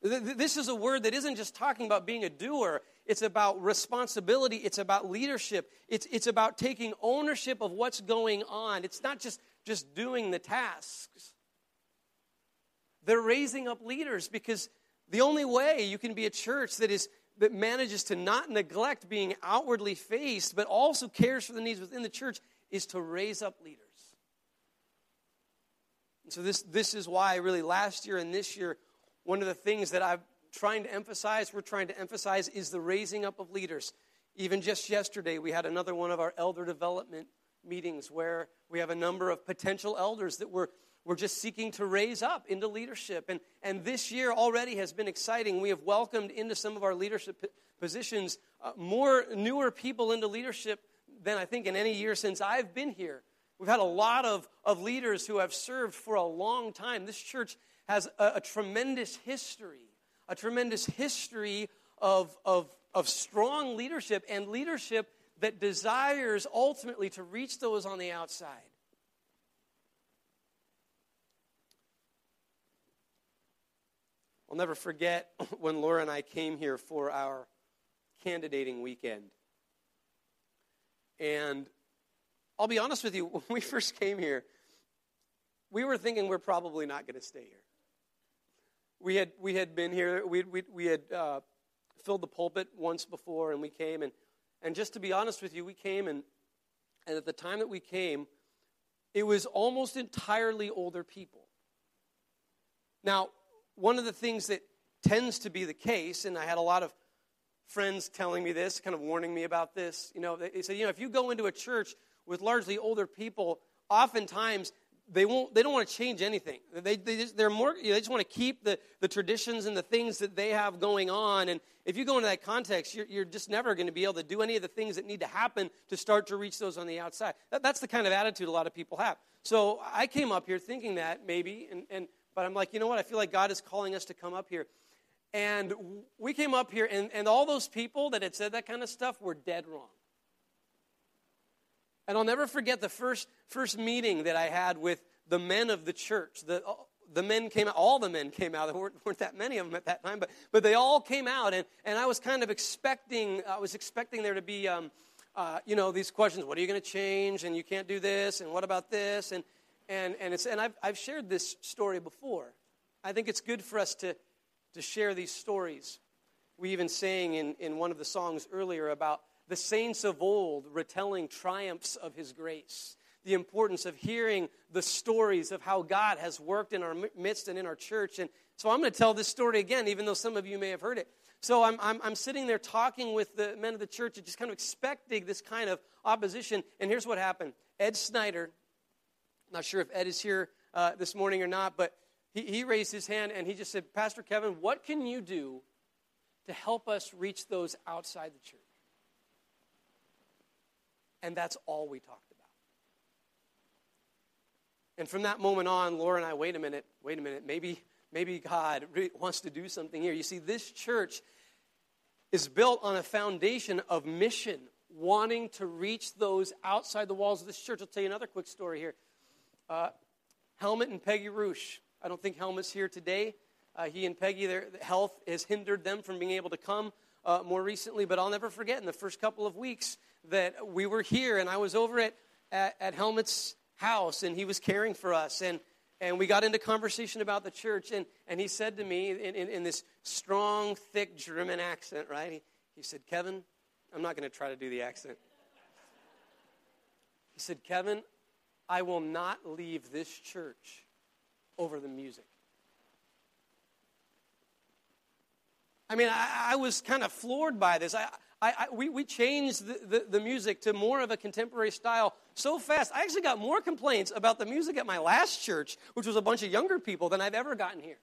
This 0.01 0.57
is 0.57 0.67
a 0.67 0.73
word 0.73 1.03
that 1.03 1.13
isn't 1.13 1.35
just 1.35 1.55
talking 1.55 1.85
about 1.85 2.07
being 2.07 2.23
a 2.23 2.29
doer, 2.29 2.81
it's 3.05 3.21
about 3.21 3.61
responsibility, 3.61 4.57
it's 4.57 4.79
about 4.79 5.09
leadership, 5.09 5.69
it's, 5.87 6.07
it's 6.11 6.25
about 6.25 6.57
taking 6.57 6.93
ownership 7.01 7.61
of 7.61 7.71
what's 7.71 8.01
going 8.01 8.43
on. 8.49 8.83
It's 8.83 9.03
not 9.03 9.19
just, 9.19 9.39
just 9.63 9.93
doing 9.93 10.31
the 10.31 10.39
tasks. 10.39 11.33
They're 13.05 13.21
raising 13.21 13.67
up 13.67 13.85
leaders 13.85 14.27
because 14.27 14.69
the 15.09 15.21
only 15.21 15.45
way 15.45 15.83
you 15.83 15.99
can 15.99 16.13
be 16.13 16.25
a 16.25 16.31
church 16.31 16.77
that 16.77 16.89
is 16.89 17.07
that 17.37 17.53
manages 17.53 18.03
to 18.05 18.15
not 18.15 18.49
neglect 18.49 19.09
being 19.09 19.33
outwardly 19.41 19.95
faced, 19.95 20.55
but 20.55 20.67
also 20.67 21.07
cares 21.07 21.45
for 21.45 21.53
the 21.53 21.61
needs 21.61 21.79
within 21.79 22.03
the 22.03 22.09
church, 22.09 22.39
is 22.69 22.85
to 22.87 23.01
raise 23.01 23.41
up 23.41 23.55
leaders. 23.63 23.81
And 26.23 26.31
so 26.31 26.41
this, 26.43 26.61
this 26.63 26.93
is 26.93 27.07
why 27.07 27.35
really 27.35 27.61
last 27.63 28.05
year 28.05 28.17
and 28.17 28.33
this 28.33 28.55
year 28.55 28.77
one 29.23 29.41
of 29.41 29.47
the 29.47 29.53
things 29.53 29.91
that 29.91 30.01
I'm 30.01 30.21
trying 30.51 30.83
to 30.83 30.93
emphasize, 30.93 31.53
we're 31.53 31.61
trying 31.61 31.87
to 31.87 31.99
emphasize, 31.99 32.47
is 32.47 32.69
the 32.69 32.81
raising 32.81 33.25
up 33.25 33.39
of 33.39 33.51
leaders. 33.51 33.93
Even 34.35 34.61
just 34.61 34.89
yesterday, 34.89 35.37
we 35.37 35.51
had 35.51 35.65
another 35.65 35.93
one 35.93 36.11
of 36.11 36.19
our 36.19 36.33
elder 36.37 36.65
development 36.65 37.27
meetings 37.65 38.09
where 38.09 38.47
we 38.69 38.79
have 38.79 38.89
a 38.89 38.95
number 38.95 39.29
of 39.29 39.45
potential 39.45 39.95
elders 39.97 40.37
that 40.37 40.49
we're, 40.49 40.67
we're 41.05 41.15
just 41.15 41.41
seeking 41.41 41.71
to 41.71 41.85
raise 41.85 42.21
up 42.21 42.47
into 42.47 42.67
leadership. 42.67 43.25
And, 43.29 43.39
and 43.61 43.83
this 43.83 44.11
year 44.11 44.31
already 44.31 44.77
has 44.77 44.93
been 44.93 45.07
exciting. 45.07 45.61
We 45.61 45.69
have 45.69 45.83
welcomed 45.83 46.31
into 46.31 46.55
some 46.55 46.75
of 46.75 46.83
our 46.83 46.95
leadership 46.95 47.45
positions 47.79 48.37
uh, 48.63 48.71
more 48.77 49.25
newer 49.35 49.71
people 49.71 50.11
into 50.11 50.27
leadership 50.27 50.79
than 51.23 51.37
I 51.37 51.45
think 51.45 51.65
in 51.65 51.75
any 51.75 51.93
year 51.93 52.15
since 52.15 52.41
I've 52.41 52.73
been 52.73 52.91
here. 52.91 53.23
We've 53.59 53.69
had 53.69 53.79
a 53.79 53.83
lot 53.83 54.25
of, 54.25 54.47
of 54.65 54.81
leaders 54.81 55.27
who 55.27 55.37
have 55.37 55.53
served 55.53 55.93
for 55.93 56.15
a 56.15 56.23
long 56.23 56.73
time. 56.73 57.05
This 57.05 57.17
church 57.17 57.57
has 57.87 58.07
a, 58.19 58.33
a 58.35 58.41
tremendous 58.41 59.15
history, 59.17 59.89
a 60.27 60.35
tremendous 60.35 60.85
history 60.85 61.69
of, 62.01 62.35
of, 62.45 62.73
of 62.93 63.07
strong 63.07 63.77
leadership 63.77 64.23
and 64.29 64.47
leadership 64.47 65.09
that 65.39 65.59
desires 65.59 66.47
ultimately 66.53 67.09
to 67.11 67.23
reach 67.23 67.59
those 67.59 67.85
on 67.85 67.99
the 67.99 68.11
outside. 68.11 68.47
I'll 74.49 74.57
never 74.57 74.75
forget 74.75 75.29
when 75.59 75.81
Laura 75.81 76.01
and 76.01 76.11
I 76.11 76.21
came 76.21 76.57
here 76.57 76.77
for 76.77 77.11
our 77.11 77.47
candidating 78.23 78.81
weekend. 78.81 79.23
And 81.19 81.67
I'll 82.59 82.67
be 82.67 82.79
honest 82.79 83.03
with 83.03 83.15
you, 83.15 83.25
when 83.31 83.43
we 83.49 83.61
first 83.61 83.99
came 83.99 84.17
here, 84.17 84.43
we 85.71 85.83
were 85.83 85.97
thinking 85.97 86.27
we're 86.27 86.37
probably 86.37 86.85
not 86.85 87.07
going 87.07 87.19
to 87.19 87.25
stay 87.25 87.39
here 87.39 87.61
we 89.03 89.15
had 89.15 89.31
we 89.39 89.55
had 89.55 89.75
been 89.75 89.91
here. 89.91 90.25
We 90.25 90.43
we 90.43 90.63
we 90.71 90.85
had 90.85 91.01
uh, 91.13 91.39
filled 92.03 92.21
the 92.21 92.27
pulpit 92.27 92.67
once 92.77 93.05
before, 93.05 93.51
and 93.51 93.61
we 93.61 93.69
came 93.69 94.03
and 94.03 94.11
and 94.61 94.75
just 94.75 94.93
to 94.93 94.99
be 94.99 95.11
honest 95.11 95.41
with 95.41 95.53
you, 95.53 95.65
we 95.65 95.73
came 95.73 96.07
and 96.07 96.23
and 97.07 97.17
at 97.17 97.25
the 97.25 97.33
time 97.33 97.59
that 97.59 97.69
we 97.69 97.79
came, 97.79 98.27
it 99.13 99.23
was 99.23 99.45
almost 99.45 99.97
entirely 99.97 100.69
older 100.69 101.03
people. 101.03 101.47
Now, 103.03 103.29
one 103.75 103.97
of 103.97 104.05
the 104.05 104.13
things 104.13 104.47
that 104.47 104.61
tends 105.03 105.39
to 105.39 105.49
be 105.49 105.65
the 105.65 105.73
case, 105.73 106.25
and 106.25 106.37
I 106.37 106.45
had 106.45 106.59
a 106.59 106.61
lot 106.61 106.83
of 106.83 106.93
friends 107.65 108.09
telling 108.09 108.43
me 108.43 108.51
this, 108.51 108.79
kind 108.79 108.93
of 108.93 108.99
warning 108.99 109.33
me 109.33 109.43
about 109.43 109.73
this. 109.73 110.11
You 110.13 110.21
know, 110.21 110.35
they 110.35 110.61
said, 110.61 110.77
you 110.77 110.83
know, 110.83 110.89
if 110.89 110.99
you 110.99 111.09
go 111.09 111.31
into 111.31 111.45
a 111.45 111.51
church 111.51 111.95
with 112.27 112.41
largely 112.41 112.77
older 112.77 113.07
people, 113.07 113.59
oftentimes 113.89 114.71
they 115.11 115.25
won't 115.25 115.53
they 115.53 115.61
don't 115.63 115.73
want 115.73 115.87
to 115.87 115.93
change 115.93 116.21
anything. 116.21 116.59
They, 116.73 116.95
they 116.95 117.17
just, 117.17 117.37
they're 117.37 117.49
more 117.49 117.75
they 117.81 117.89
just 117.89 118.09
want 118.09 118.21
to 118.21 118.27
keep 118.27 118.63
the, 118.63 118.79
the 118.99 119.07
traditions 119.07 119.65
and 119.65 119.75
the 119.75 119.81
things 119.81 120.17
that 120.19 120.35
they 120.35 120.49
have 120.49 120.79
going 120.79 121.09
on. 121.09 121.49
And 121.49 121.59
if 121.85 121.97
you 121.97 122.05
go 122.05 122.17
into 122.17 122.27
that 122.27 122.41
context 122.41 122.95
you're, 122.95 123.05
you're 123.07 123.25
just 123.25 123.49
never 123.49 123.75
going 123.75 123.87
to 123.87 123.93
be 123.93 124.03
able 124.03 124.13
to 124.15 124.23
do 124.23 124.41
any 124.41 124.55
of 124.55 124.61
the 124.61 124.67
things 124.67 124.95
that 124.95 125.05
need 125.05 125.19
to 125.19 125.27
happen 125.27 125.69
to 125.89 125.97
start 125.97 126.27
to 126.27 126.37
reach 126.37 126.59
those 126.59 126.77
on 126.77 126.87
the 126.87 126.99
outside. 126.99 127.33
That, 127.51 127.61
that's 127.61 127.79
the 127.79 127.87
kind 127.87 128.07
of 128.07 128.13
attitude 128.13 128.47
a 128.47 128.51
lot 128.51 128.67
of 128.67 128.73
people 128.73 128.97
have. 128.97 129.17
So 129.43 129.79
i 129.93 130.07
came 130.07 130.31
up 130.31 130.47
here 130.47 130.59
thinking 130.59 130.95
that 130.95 131.21
maybe 131.25 131.67
and, 131.71 131.83
and 131.89 132.07
but 132.35 132.45
i'm 132.45 132.53
like 132.53 132.73
you 132.73 132.79
know 132.79 132.87
what? 132.87 132.99
I 132.99 133.03
feel 133.03 133.17
like 133.17 133.31
god 133.31 133.51
is 133.51 133.61
calling 133.61 133.95
us 133.95 134.05
to 134.05 134.13
come 134.13 134.33
up 134.33 134.47
here. 134.49 134.67
And 135.33 135.73
we 136.17 136.33
came 136.33 136.53
up 136.53 136.71
here 136.71 136.87
and, 136.91 137.09
and 137.13 137.27
all 137.27 137.45
those 137.45 137.67
people 137.67 138.09
that 138.11 138.21
had 138.21 138.35
said 138.35 138.51
that 138.53 138.65
kind 138.65 138.83
of 138.83 138.89
stuff 138.89 139.21
were 139.21 139.33
dead 139.33 139.65
wrong 139.67 139.87
and 142.07 142.17
I'll 142.17 142.23
never 142.23 142.47
forget 142.47 142.81
the 142.81 142.89
first, 142.89 143.27
first 143.47 143.77
meeting 143.77 144.23
that 144.23 144.35
I 144.35 144.47
had 144.47 144.77
with 144.77 145.01
the 145.27 145.39
men 145.39 145.69
of 145.69 145.85
the 145.85 145.93
church. 145.93 146.41
The, 146.45 146.63
the 147.13 147.23
men 147.23 147.49
came 147.49 147.67
out, 147.67 147.75
all 147.75 147.99
the 147.99 148.09
men 148.09 148.31
came 148.31 148.55
out. 148.55 148.67
There 148.67 148.75
weren't, 148.75 148.95
weren't, 149.05 149.19
that 149.19 149.37
many 149.37 149.57
of 149.57 149.67
them 149.67 149.75
at 149.75 149.85
that 149.85 150.03
time, 150.03 150.19
but, 150.19 150.29
but 150.51 150.63
they 150.63 150.73
all 150.73 151.01
came 151.01 151.27
out. 151.27 151.53
And, 151.53 151.65
and 151.85 151.97
I 151.97 152.05
was 152.05 152.19
kind 152.19 152.43
of 152.43 152.49
expecting, 152.49 153.41
I 153.47 153.59
was 153.59 153.75
expecting 153.75 154.23
there 154.23 154.33
to 154.33 154.41
be, 154.41 154.67
um, 154.67 154.91
uh, 155.35 155.59
you 155.65 155.75
know, 155.75 155.91
these 155.91 156.11
questions. 156.11 156.45
What 156.45 156.57
are 156.57 156.61
you 156.61 156.67
going 156.67 156.81
to 156.81 156.85
change? 156.87 157.43
And 157.43 157.55
you 157.55 157.63
can't 157.63 157.87
do 157.87 157.99
this. 157.99 158.41
And 158.41 158.51
what 158.51 158.63
about 158.63 158.89
this? 158.89 159.31
And, 159.31 159.43
and, 159.89 160.15
and, 160.19 160.33
it's, 160.33 160.45
and 160.45 160.59
I've, 160.59 160.73
I've 160.81 160.97
shared 160.97 161.29
this 161.29 161.55
story 161.61 161.99
before. 161.99 162.53
I 163.03 163.13
think 163.13 163.27
it's 163.27 163.41
good 163.41 163.61
for 163.61 163.79
us 163.79 163.95
to, 163.95 164.15
to 164.73 164.81
share 164.81 165.13
these 165.13 165.31
stories. 165.31 165.99
We 166.57 166.71
even 166.71 166.87
sang 166.89 167.33
in, 167.33 167.55
in 167.59 167.77
one 167.77 167.91
of 167.91 167.97
the 167.97 168.05
songs 168.05 168.47
earlier 168.51 168.89
about 168.89 169.21
the 169.51 169.57
saints 169.57 170.05
of 170.05 170.21
old 170.21 170.65
retelling 170.71 171.27
triumphs 171.27 171.97
of 171.97 172.15
his 172.15 172.31
grace, 172.31 172.95
the 173.25 173.33
importance 173.33 173.85
of 173.85 173.97
hearing 173.97 174.47
the 174.71 174.81
stories 174.81 175.51
of 175.51 175.61
how 175.61 175.81
God 175.81 176.19
has 176.19 176.39
worked 176.39 176.71
in 176.71 176.81
our 176.81 176.95
midst 177.17 177.49
and 177.49 177.59
in 177.59 177.65
our 177.65 177.75
church. 177.75 178.17
And 178.17 178.29
so 178.55 178.69
I'm 178.69 178.79
going 178.79 178.93
to 178.93 178.97
tell 178.97 179.13
this 179.13 179.27
story 179.27 179.59
again, 179.59 179.89
even 179.89 180.05
though 180.05 180.13
some 180.13 180.37
of 180.37 180.47
you 180.47 180.57
may 180.57 180.69
have 180.69 180.79
heard 180.79 180.97
it. 180.97 181.09
So 181.41 181.63
I'm, 181.63 181.75
I'm, 181.81 181.99
I'm 182.01 182.15
sitting 182.15 182.47
there 182.47 182.59
talking 182.59 183.13
with 183.13 183.35
the 183.35 183.57
men 183.59 183.73
of 183.73 183.81
the 183.81 183.87
church 183.87 184.15
and 184.15 184.25
just 184.25 184.37
kind 184.37 184.49
of 184.49 184.53
expecting 184.53 185.25
this 185.25 185.41
kind 185.41 185.69
of 185.69 185.81
opposition. 186.05 186.63
And 186.79 186.89
here's 186.89 187.05
what 187.05 187.17
happened 187.17 187.51
Ed 187.77 187.97
Snyder, 187.97 188.51
not 189.51 189.65
sure 189.65 189.81
if 189.81 189.89
Ed 189.91 190.07
is 190.07 190.21
here 190.21 190.47
uh, 190.73 190.91
this 190.97 191.13
morning 191.13 191.43
or 191.43 191.47
not, 191.47 191.75
but 191.75 191.91
he, 192.33 192.43
he 192.43 192.63
raised 192.63 192.93
his 192.93 193.05
hand 193.05 193.33
and 193.33 193.45
he 193.45 193.53
just 193.53 193.73
said, 193.73 193.93
Pastor 193.93 194.23
Kevin, 194.23 194.61
what 194.61 194.85
can 194.85 195.05
you 195.05 195.19
do 195.19 195.61
to 196.45 196.53
help 196.53 196.87
us 196.87 197.13
reach 197.13 197.49
those 197.49 197.75
outside 197.85 198.31
the 198.33 198.39
church? 198.39 198.60
And 201.21 201.35
that's 201.35 201.57
all 201.65 201.87
we 201.87 201.99
talked 201.99 202.31
about. 202.31 202.47
And 204.97 205.07
from 205.07 205.23
that 205.23 205.39
moment 205.39 205.67
on, 205.67 205.97
Laura 205.97 206.17
and 206.17 206.25
I, 206.25 206.33
wait 206.33 206.55
a 206.55 206.59
minute, 206.59 206.85
wait 207.03 207.17
a 207.17 207.21
minute, 207.21 207.43
maybe, 207.45 207.81
maybe 208.11 208.39
God 208.39 208.85
wants 209.19 209.41
to 209.41 209.49
do 209.49 209.67
something 209.69 210.01
here. 210.01 210.13
You 210.13 210.23
see, 210.23 210.39
this 210.39 210.71
church 210.71 211.21
is 212.31 212.47
built 212.47 212.79
on 212.83 212.95
a 212.95 213.03
foundation 213.03 213.81
of 213.89 214.05
mission, 214.05 214.59
wanting 214.89 215.49
to 215.49 215.65
reach 215.65 216.15
those 216.15 216.53
outside 216.63 217.07
the 217.07 217.13
walls 217.13 217.41
of 217.41 217.47
this 217.47 217.59
church. 217.59 217.81
I'll 217.81 217.87
tell 217.87 218.03
you 218.03 218.09
another 218.09 218.27
quick 218.27 218.47
story 218.47 218.79
here. 218.79 218.95
Uh, 219.69 219.89
Helmut 220.57 220.89
and 220.89 221.03
Peggy 221.03 221.29
Roosh. 221.29 221.79
I 222.01 222.07
don't 222.07 222.21
think 222.21 222.37
Helmut's 222.37 222.71
here 222.71 222.87
today. 222.87 223.35
Uh, 223.75 223.85
he 223.85 224.05
and 224.05 224.19
Peggy, 224.19 224.47
their 224.47 224.67
health 224.81 225.13
has 225.27 225.43
hindered 225.43 225.83
them 225.83 226.01
from 226.01 226.19
being 226.19 226.31
able 226.31 226.49
to 226.49 226.57
come 226.57 226.91
uh, 227.25 227.41
more 227.45 227.61
recently, 227.61 228.05
but 228.05 228.19
I'll 228.19 228.29
never 228.29 228.49
forget 228.49 228.79
in 228.79 228.85
the 228.85 228.93
first 228.93 229.21
couple 229.21 229.45
of 229.45 229.55
weeks, 229.55 229.97
that 230.29 230.67
we 230.67 230.85
were 230.85 231.01
here 231.01 231.37
and 231.37 231.49
I 231.49 231.57
was 231.57 231.75
over 231.75 231.99
at, 231.99 232.15
at, 232.51 232.75
at 232.79 232.95
Helmut's 232.95 233.55
house 233.75 234.23
and 234.23 234.35
he 234.35 234.45
was 234.45 234.59
caring 234.59 234.93
for 234.93 235.13
us. 235.13 235.41
And, 235.41 235.59
and 235.99 236.19
we 236.19 236.27
got 236.27 236.43
into 236.43 236.59
conversation 236.59 237.21
about 237.21 237.43
the 237.43 237.51
church. 237.51 237.91
And, 237.91 238.05
and 238.27 238.39
he 238.39 238.47
said 238.47 238.77
to 238.77 238.83
me 238.83 239.11
in, 239.11 239.35
in, 239.35 239.47
in 239.49 239.63
this 239.63 239.83
strong, 240.03 240.75
thick 240.75 241.17
German 241.17 241.59
accent, 241.59 242.07
right? 242.09 242.31
He, 242.31 242.41
he 242.75 242.83
said, 242.83 243.01
Kevin, 243.07 243.43
I'm 243.95 244.01
not 244.01 244.15
going 244.15 244.29
to 244.29 244.35
try 244.35 244.49
to 244.49 244.55
do 244.55 244.69
the 244.69 244.81
accent. 244.81 245.17
He 247.33 247.39
said, 247.39 247.63
Kevin, 247.63 248.03
I 248.69 248.83
will 248.83 248.99
not 248.99 249.39
leave 249.45 249.91
this 249.91 250.09
church 250.09 250.85
over 251.57 251.79
the 251.79 251.89
music. 251.89 252.25
I 255.91 255.95
mean, 255.95 256.07
I, 256.09 256.51
I 256.51 256.55
was 256.55 256.79
kind 256.79 257.03
of 257.03 257.11
floored 257.11 257.59
by 257.59 257.77
this. 257.77 257.93
I, 257.93 258.07
I, 258.41 258.53
I, 258.57 258.67
we, 258.71 258.87
we 258.87 259.03
changed 259.03 259.65
the, 259.65 259.79
the, 259.85 260.05
the, 260.09 260.19
music 260.21 260.61
to 260.61 260.71
more 260.71 261.01
of 261.01 261.11
a 261.11 261.17
contemporary 261.17 261.69
style 261.69 262.15
so 262.33 262.57
fast. 262.59 262.93
I 262.95 263.01
actually 263.01 263.23
got 263.23 263.39
more 263.39 263.59
complaints 263.59 264.13
about 264.15 264.39
the 264.39 264.45
music 264.45 264.77
at 264.77 264.85
my 264.85 264.99
last 264.99 265.43
church, 265.43 265.77
which 265.93 266.07
was 266.07 266.15
a 266.15 266.21
bunch 266.21 266.43
of 266.43 266.49
younger 266.49 266.79
people, 266.79 267.09
than 267.09 267.19
I've 267.19 267.33
ever 267.33 267.55
gotten 267.55 267.81
here. 267.81 267.97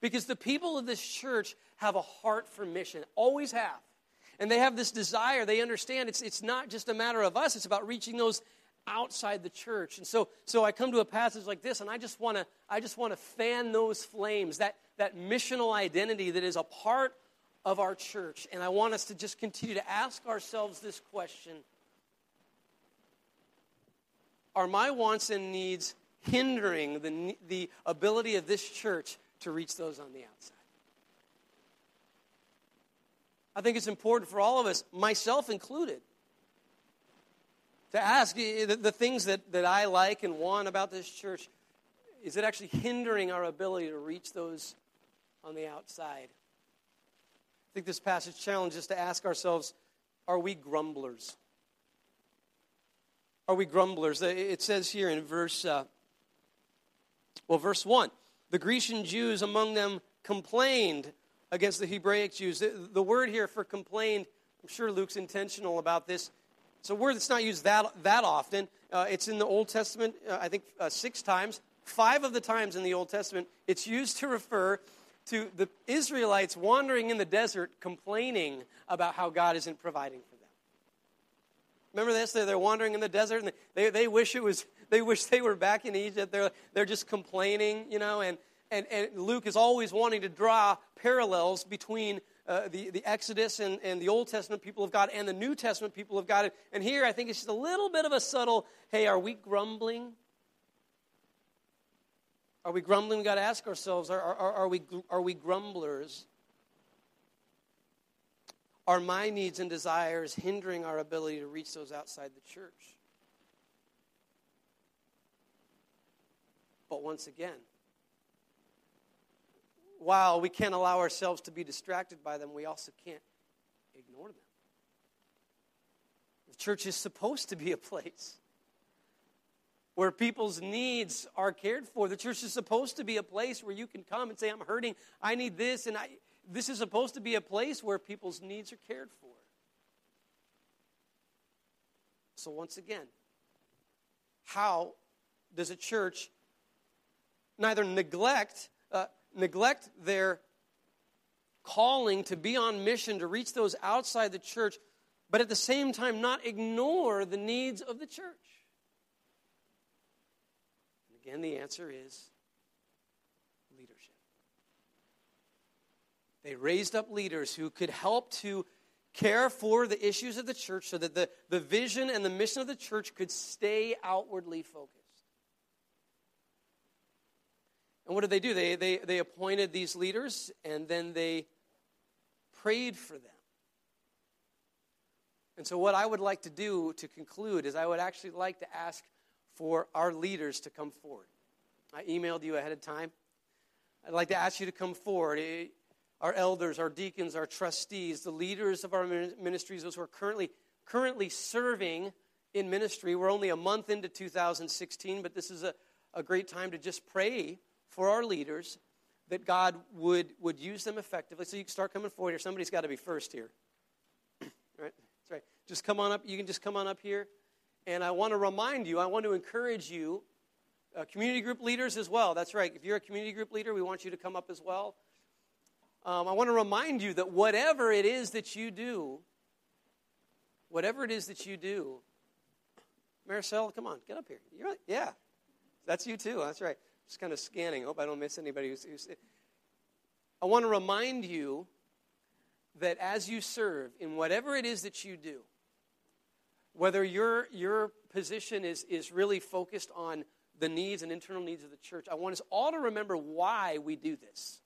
Because 0.00 0.24
the 0.24 0.36
people 0.36 0.78
of 0.78 0.86
this 0.86 1.06
church 1.06 1.54
have 1.76 1.96
a 1.96 2.02
heart 2.02 2.48
for 2.48 2.64
mission, 2.64 3.04
always 3.14 3.52
have. 3.52 3.78
And 4.40 4.50
they 4.50 4.58
have 4.58 4.74
this 4.74 4.90
desire. 4.90 5.44
They 5.44 5.60
understand 5.60 6.08
it's, 6.08 6.22
it's 6.22 6.42
not 6.42 6.70
just 6.70 6.88
a 6.88 6.94
matter 6.94 7.20
of 7.20 7.36
us, 7.36 7.56
it's 7.56 7.66
about 7.66 7.86
reaching 7.86 8.16
those 8.16 8.40
outside 8.86 9.42
the 9.42 9.50
church. 9.50 9.98
And 9.98 10.06
so, 10.06 10.28
so 10.44 10.64
I 10.64 10.72
come 10.72 10.92
to 10.92 11.00
a 11.00 11.04
passage 11.04 11.46
like 11.46 11.62
this, 11.62 11.80
and 11.80 11.88
I 11.88 11.98
just 11.98 12.20
want 12.20 12.36
to 12.36 12.46
I 12.68 12.80
just 12.80 12.96
want 12.96 13.12
to 13.12 13.16
fan 13.16 13.72
those 13.72 14.04
flames, 14.04 14.58
that, 14.58 14.76
that 14.96 15.16
missional 15.16 15.74
identity 15.74 16.30
that 16.32 16.44
is 16.44 16.56
a 16.56 16.62
part 16.62 17.14
of 17.64 17.80
our 17.80 17.94
church. 17.94 18.46
And 18.52 18.62
I 18.62 18.68
want 18.68 18.94
us 18.94 19.06
to 19.06 19.14
just 19.14 19.38
continue 19.38 19.74
to 19.74 19.90
ask 19.90 20.26
ourselves 20.26 20.80
this 20.80 21.00
question 21.12 21.52
Are 24.54 24.66
my 24.66 24.90
wants 24.90 25.30
and 25.30 25.52
needs 25.52 25.94
hindering 26.20 27.00
the, 27.00 27.36
the 27.48 27.70
ability 27.84 28.36
of 28.36 28.46
this 28.46 28.66
church 28.68 29.18
to 29.40 29.50
reach 29.50 29.76
those 29.76 29.98
on 29.98 30.12
the 30.12 30.20
outside? 30.20 30.52
I 33.56 33.60
think 33.60 33.76
it's 33.76 33.86
important 33.86 34.30
for 34.30 34.40
all 34.40 34.60
of 34.60 34.66
us, 34.66 34.82
myself 34.92 35.48
included, 35.48 36.00
to 37.94 38.02
ask 38.02 38.34
the, 38.34 38.64
the 38.64 38.90
things 38.90 39.26
that, 39.26 39.52
that 39.52 39.64
I 39.64 39.84
like 39.84 40.24
and 40.24 40.36
want 40.36 40.66
about 40.66 40.90
this 40.90 41.08
church. 41.08 41.48
Is 42.24 42.36
it 42.36 42.42
actually 42.42 42.66
hindering 42.66 43.30
our 43.30 43.44
ability 43.44 43.86
to 43.86 43.98
reach 43.98 44.32
those 44.32 44.74
on 45.44 45.54
the 45.54 45.68
outside? 45.68 46.26
I 46.26 47.70
think 47.72 47.86
this 47.86 48.00
passage 48.00 48.36
challenges 48.36 48.80
us 48.80 48.86
to 48.88 48.98
ask 48.98 49.24
ourselves 49.24 49.74
are 50.26 50.40
we 50.40 50.56
grumblers? 50.56 51.36
Are 53.46 53.54
we 53.54 53.64
grumblers? 53.64 54.22
It 54.22 54.60
says 54.60 54.90
here 54.90 55.08
in 55.08 55.22
verse, 55.22 55.64
uh, 55.64 55.84
well, 57.46 57.60
verse 57.60 57.86
1 57.86 58.10
the 58.50 58.58
Grecian 58.58 59.04
Jews 59.04 59.42
among 59.42 59.74
them 59.74 60.00
complained 60.24 61.12
against 61.52 61.78
the 61.78 61.86
Hebraic 61.86 62.34
Jews. 62.34 62.58
The, 62.58 62.72
the 62.92 63.02
word 63.02 63.28
here 63.28 63.46
for 63.46 63.62
complained, 63.62 64.26
I'm 64.62 64.68
sure 64.68 64.90
Luke's 64.90 65.16
intentional 65.16 65.78
about 65.78 66.08
this. 66.08 66.32
It's 66.84 66.90
a 66.90 66.94
word 66.94 67.14
that's 67.14 67.30
not 67.30 67.42
used 67.42 67.64
that, 67.64 67.86
that 68.02 68.24
often. 68.24 68.68
Uh, 68.92 69.06
it's 69.08 69.26
in 69.26 69.38
the 69.38 69.46
Old 69.46 69.68
Testament, 69.68 70.14
uh, 70.28 70.36
I 70.38 70.48
think, 70.48 70.64
uh, 70.78 70.90
six 70.90 71.22
times. 71.22 71.62
Five 71.82 72.24
of 72.24 72.34
the 72.34 72.42
times 72.42 72.76
in 72.76 72.82
the 72.82 72.92
Old 72.92 73.08
Testament, 73.08 73.48
it's 73.66 73.86
used 73.86 74.18
to 74.18 74.28
refer 74.28 74.78
to 75.28 75.50
the 75.56 75.70
Israelites 75.86 76.58
wandering 76.58 77.08
in 77.08 77.16
the 77.16 77.24
desert 77.24 77.70
complaining 77.80 78.64
about 78.86 79.14
how 79.14 79.30
God 79.30 79.56
isn't 79.56 79.80
providing 79.80 80.18
for 80.28 80.36
them. 80.36 80.48
Remember 81.94 82.12
this? 82.12 82.32
They're, 82.32 82.44
they're 82.44 82.58
wandering 82.58 82.92
in 82.92 83.00
the 83.00 83.08
desert 83.08 83.42
and 83.42 83.52
they, 83.72 83.88
they 83.88 84.06
wish 84.06 84.34
it 84.34 84.42
was, 84.42 84.66
they 84.90 85.00
wish 85.00 85.24
they 85.24 85.40
were 85.40 85.56
back 85.56 85.86
in 85.86 85.96
Egypt. 85.96 86.30
They're, 86.30 86.50
they're 86.74 86.84
just 86.84 87.06
complaining, 87.06 87.86
you 87.88 87.98
know, 87.98 88.20
and, 88.20 88.36
and, 88.70 88.86
and 88.90 89.08
Luke 89.16 89.46
is 89.46 89.56
always 89.56 89.90
wanting 89.90 90.20
to 90.20 90.28
draw 90.28 90.76
parallels 90.96 91.64
between 91.64 92.20
uh, 92.46 92.68
the, 92.68 92.90
the 92.90 93.04
Exodus 93.08 93.60
and, 93.60 93.78
and 93.82 94.00
the 94.00 94.08
Old 94.08 94.28
Testament 94.28 94.62
people 94.62 94.84
of 94.84 94.90
God 94.90 95.10
and 95.14 95.26
the 95.26 95.32
New 95.32 95.54
Testament 95.54 95.94
people 95.94 96.18
of 96.18 96.26
God. 96.26 96.52
And 96.72 96.82
here 96.82 97.04
I 97.04 97.12
think 97.12 97.30
it's 97.30 97.38
just 97.38 97.48
a 97.48 97.54
little 97.54 97.90
bit 97.90 98.04
of 98.04 98.12
a 98.12 98.20
subtle 98.20 98.66
hey, 98.90 99.06
are 99.06 99.18
we 99.18 99.34
grumbling? 99.34 100.12
Are 102.64 102.72
we 102.72 102.80
grumbling? 102.80 103.18
We've 103.18 103.24
got 103.24 103.34
to 103.34 103.40
ask 103.42 103.66
ourselves 103.66 104.10
are, 104.10 104.20
are, 104.20 104.52
are, 104.52 104.68
we, 104.68 104.82
are 105.10 105.20
we 105.20 105.34
grumblers? 105.34 106.26
Are 108.86 109.00
my 109.00 109.30
needs 109.30 109.60
and 109.60 109.70
desires 109.70 110.34
hindering 110.34 110.84
our 110.84 110.98
ability 110.98 111.40
to 111.40 111.46
reach 111.46 111.72
those 111.72 111.92
outside 111.92 112.30
the 112.34 112.52
church? 112.52 112.96
But 116.90 117.02
once 117.02 117.26
again, 117.26 117.56
while 120.04 120.40
we 120.40 120.48
can't 120.48 120.74
allow 120.74 120.98
ourselves 120.98 121.40
to 121.42 121.50
be 121.50 121.64
distracted 121.64 122.22
by 122.22 122.38
them, 122.38 122.52
we 122.52 122.66
also 122.66 122.92
can't 123.04 123.22
ignore 123.98 124.28
them. 124.28 124.36
The 126.50 126.56
church 126.56 126.86
is 126.86 126.94
supposed 126.94 127.48
to 127.48 127.56
be 127.56 127.72
a 127.72 127.76
place 127.76 128.38
where 129.94 130.10
people's 130.10 130.60
needs 130.60 131.26
are 131.36 131.52
cared 131.52 131.88
for. 131.88 132.08
The 132.08 132.16
church 132.16 132.42
is 132.42 132.52
supposed 132.52 132.96
to 132.98 133.04
be 133.04 133.16
a 133.16 133.22
place 133.22 133.62
where 133.62 133.74
you 133.74 133.86
can 133.86 134.04
come 134.04 134.28
and 134.28 134.38
say, 134.38 134.50
I'm 134.50 134.60
hurting, 134.60 134.94
I 135.22 135.36
need 135.36 135.56
this, 135.56 135.86
and 135.86 135.96
I, 135.96 136.08
this 136.50 136.68
is 136.68 136.78
supposed 136.78 137.14
to 137.14 137.20
be 137.20 137.36
a 137.36 137.40
place 137.40 137.82
where 137.82 137.98
people's 137.98 138.42
needs 138.42 138.72
are 138.72 138.78
cared 138.86 139.10
for. 139.20 139.30
So, 142.36 142.50
once 142.50 142.76
again, 142.76 143.06
how 144.44 144.94
does 145.54 145.70
a 145.70 145.76
church 145.76 146.30
neither 147.58 147.84
neglect, 147.84 148.68
uh, 148.92 149.06
neglect 149.34 149.88
their 150.02 150.40
calling 151.64 152.24
to 152.24 152.36
be 152.36 152.56
on 152.56 152.84
mission 152.84 153.18
to 153.18 153.26
reach 153.26 153.54
those 153.54 153.74
outside 153.82 154.32
the 154.32 154.38
church, 154.38 154.76
but 155.30 155.40
at 155.40 155.48
the 155.48 155.56
same 155.56 155.92
time 155.92 156.20
not 156.20 156.46
ignore 156.46 157.24
the 157.24 157.36
needs 157.36 157.80
of 157.80 157.98
the 157.98 158.06
church? 158.06 158.24
And 161.08 161.18
again, 161.20 161.40
the 161.40 161.56
answer 161.56 161.90
is 161.90 162.30
leadership. 163.76 164.14
They 166.44 166.54
raised 166.54 166.94
up 166.94 167.10
leaders 167.10 167.54
who 167.54 167.70
could 167.70 167.90
help 167.90 168.30
to 168.32 168.66
care 169.14 169.48
for 169.48 169.86
the 169.86 170.06
issues 170.06 170.36
of 170.36 170.46
the 170.46 170.54
church 170.54 170.88
so 170.88 170.98
that 170.98 171.14
the, 171.14 171.30
the 171.48 171.60
vision 171.60 172.10
and 172.10 172.24
the 172.24 172.30
mission 172.30 172.60
of 172.60 172.66
the 172.66 172.76
church 172.76 173.14
could 173.14 173.30
stay 173.30 173.94
outwardly 174.04 174.62
focused. 174.62 175.03
And 178.06 178.14
what 178.14 178.20
did 178.20 178.30
they 178.30 178.40
do? 178.40 178.54
They, 178.54 178.76
they, 178.76 178.98
they 178.98 179.18
appointed 179.18 179.72
these 179.72 179.96
leaders 179.96 180.50
and 180.64 180.86
then 180.86 181.12
they 181.12 181.46
prayed 182.62 182.96
for 182.96 183.14
them. 183.14 183.30
And 185.56 185.66
so, 185.66 185.78
what 185.78 185.94
I 185.94 186.04
would 186.04 186.20
like 186.20 186.42
to 186.42 186.50
do 186.50 186.92
to 186.94 187.06
conclude 187.06 187.64
is 187.64 187.76
I 187.76 187.86
would 187.86 188.00
actually 188.00 188.30
like 188.30 188.58
to 188.60 188.76
ask 188.76 189.04
for 189.54 189.86
our 189.94 190.12
leaders 190.12 190.60
to 190.60 190.70
come 190.70 190.90
forward. 190.90 191.26
I 191.94 192.02
emailed 192.04 192.42
you 192.42 192.56
ahead 192.56 192.72
of 192.72 192.80
time. 192.80 193.12
I'd 194.04 194.12
like 194.12 194.28
to 194.28 194.34
ask 194.34 194.58
you 194.58 194.66
to 194.66 194.72
come 194.72 194.94
forward. 194.94 195.40
Our 196.20 196.32
elders, 196.32 196.78
our 196.78 196.88
deacons, 196.88 197.36
our 197.36 197.46
trustees, 197.46 198.22
the 198.22 198.32
leaders 198.32 198.82
of 198.82 198.94
our 198.94 199.06
ministries, 199.06 199.84
those 199.84 199.94
who 199.94 200.02
are 200.02 200.08
currently, 200.08 200.50
currently 200.86 201.28
serving 201.28 202.12
in 202.52 202.68
ministry. 202.68 203.14
We're 203.14 203.30
only 203.30 203.50
a 203.50 203.56
month 203.56 203.90
into 203.90 204.08
2016, 204.08 205.22
but 205.22 205.34
this 205.34 205.50
is 205.50 205.62
a, 205.62 205.74
a 206.14 206.22
great 206.22 206.48
time 206.48 206.72
to 206.72 206.78
just 206.78 207.06
pray 207.06 207.58
for 207.88 208.08
our 208.08 208.24
leaders 208.24 208.78
that 209.28 209.46
God 209.46 209.74
would, 209.94 210.30
would 210.40 210.58
use 210.60 210.84
them 210.84 210.98
effectively. 210.98 211.44
So 211.44 211.56
you 211.56 211.64
can 211.64 211.70
start 211.70 211.92
coming 211.92 212.10
forward 212.10 212.32
here. 212.32 212.38
Somebody's 212.38 212.70
got 212.70 212.82
to 212.82 212.88
be 212.88 212.96
first 212.96 213.32
here. 213.32 213.50
right? 214.78 214.92
That's 214.92 215.30
right. 215.30 215.42
Just 215.66 215.84
come 215.84 215.98
on 215.98 216.12
up. 216.12 216.22
You 216.24 216.36
can 216.36 216.46
just 216.46 216.62
come 216.62 216.76
on 216.76 216.86
up 216.86 217.00
here. 217.02 217.26
And 217.86 218.02
I 218.02 218.10
want 218.10 218.32
to 218.32 218.36
remind 218.36 218.86
you, 218.86 218.98
I 218.98 219.06
want 219.06 219.24
to 219.24 219.32
encourage 219.32 219.90
you, 219.90 220.22
uh, 220.96 221.04
community 221.10 221.40
group 221.40 221.60
leaders 221.60 221.96
as 221.96 222.08
well. 222.08 222.34
That's 222.34 222.54
right. 222.54 222.72
If 222.74 222.84
you're 222.84 222.96
a 222.96 223.00
community 223.00 223.32
group 223.32 223.52
leader, 223.52 223.74
we 223.74 223.82
want 223.82 224.04
you 224.04 224.10
to 224.10 224.16
come 224.16 224.36
up 224.36 224.50
as 224.50 224.60
well. 224.64 224.94
Um, 226.04 226.28
I 226.28 226.32
want 226.32 226.48
to 226.48 226.54
remind 226.54 227.02
you 227.02 227.14
that 227.14 227.30
whatever 227.30 227.90
it 227.90 228.04
is 228.04 228.30
that 228.30 228.54
you 228.54 228.70
do, 228.70 229.20
whatever 230.68 231.04
it 231.04 231.10
is 231.10 231.26
that 231.26 231.46
you 231.46 231.56
do, 231.56 232.00
Maricel, 233.28 233.74
come 233.74 233.86
on, 233.86 233.98
get 234.06 234.18
up 234.18 234.26
here. 234.28 234.40
You're, 234.56 234.76
yeah, 234.86 235.10
that's 235.86 236.06
you 236.06 236.16
too. 236.16 236.38
That's 236.38 236.60
right. 236.60 236.76
Just 237.08 237.20
kind 237.20 237.32
of 237.32 237.38
scanning. 237.38 237.84
Hope 237.84 238.00
I 238.00 238.06
don't 238.06 238.18
miss 238.18 238.38
anybody 238.38 238.70
who's, 238.70 238.84
who's. 238.84 239.08
I 240.42 240.46
want 240.46 240.64
to 240.64 240.68
remind 240.68 241.24
you 241.24 241.66
that 242.80 242.98
as 242.98 243.28
you 243.28 243.40
serve 243.40 243.92
in 244.00 244.16
whatever 244.16 244.56
it 244.56 244.66
is 244.66 244.82
that 244.82 245.04
you 245.04 245.16
do, 245.16 245.40
whether 246.72 247.04
your, 247.04 247.46
your 247.52 247.92
position 248.12 248.64
is, 248.64 248.84
is 248.84 249.12
really 249.12 249.40
focused 249.40 249.90
on 249.94 250.24
the 250.58 250.68
needs 250.68 251.02
and 251.02 251.12
internal 251.12 251.42
needs 251.42 251.62
of 251.64 251.70
the 251.70 251.76
church, 251.76 252.06
I 252.10 252.14
want 252.14 252.32
us 252.34 252.42
all 252.50 252.72
to 252.72 252.78
remember 252.78 253.16
why 253.16 253.78
we 253.78 253.96
do 253.96 254.16
this. 254.16 254.60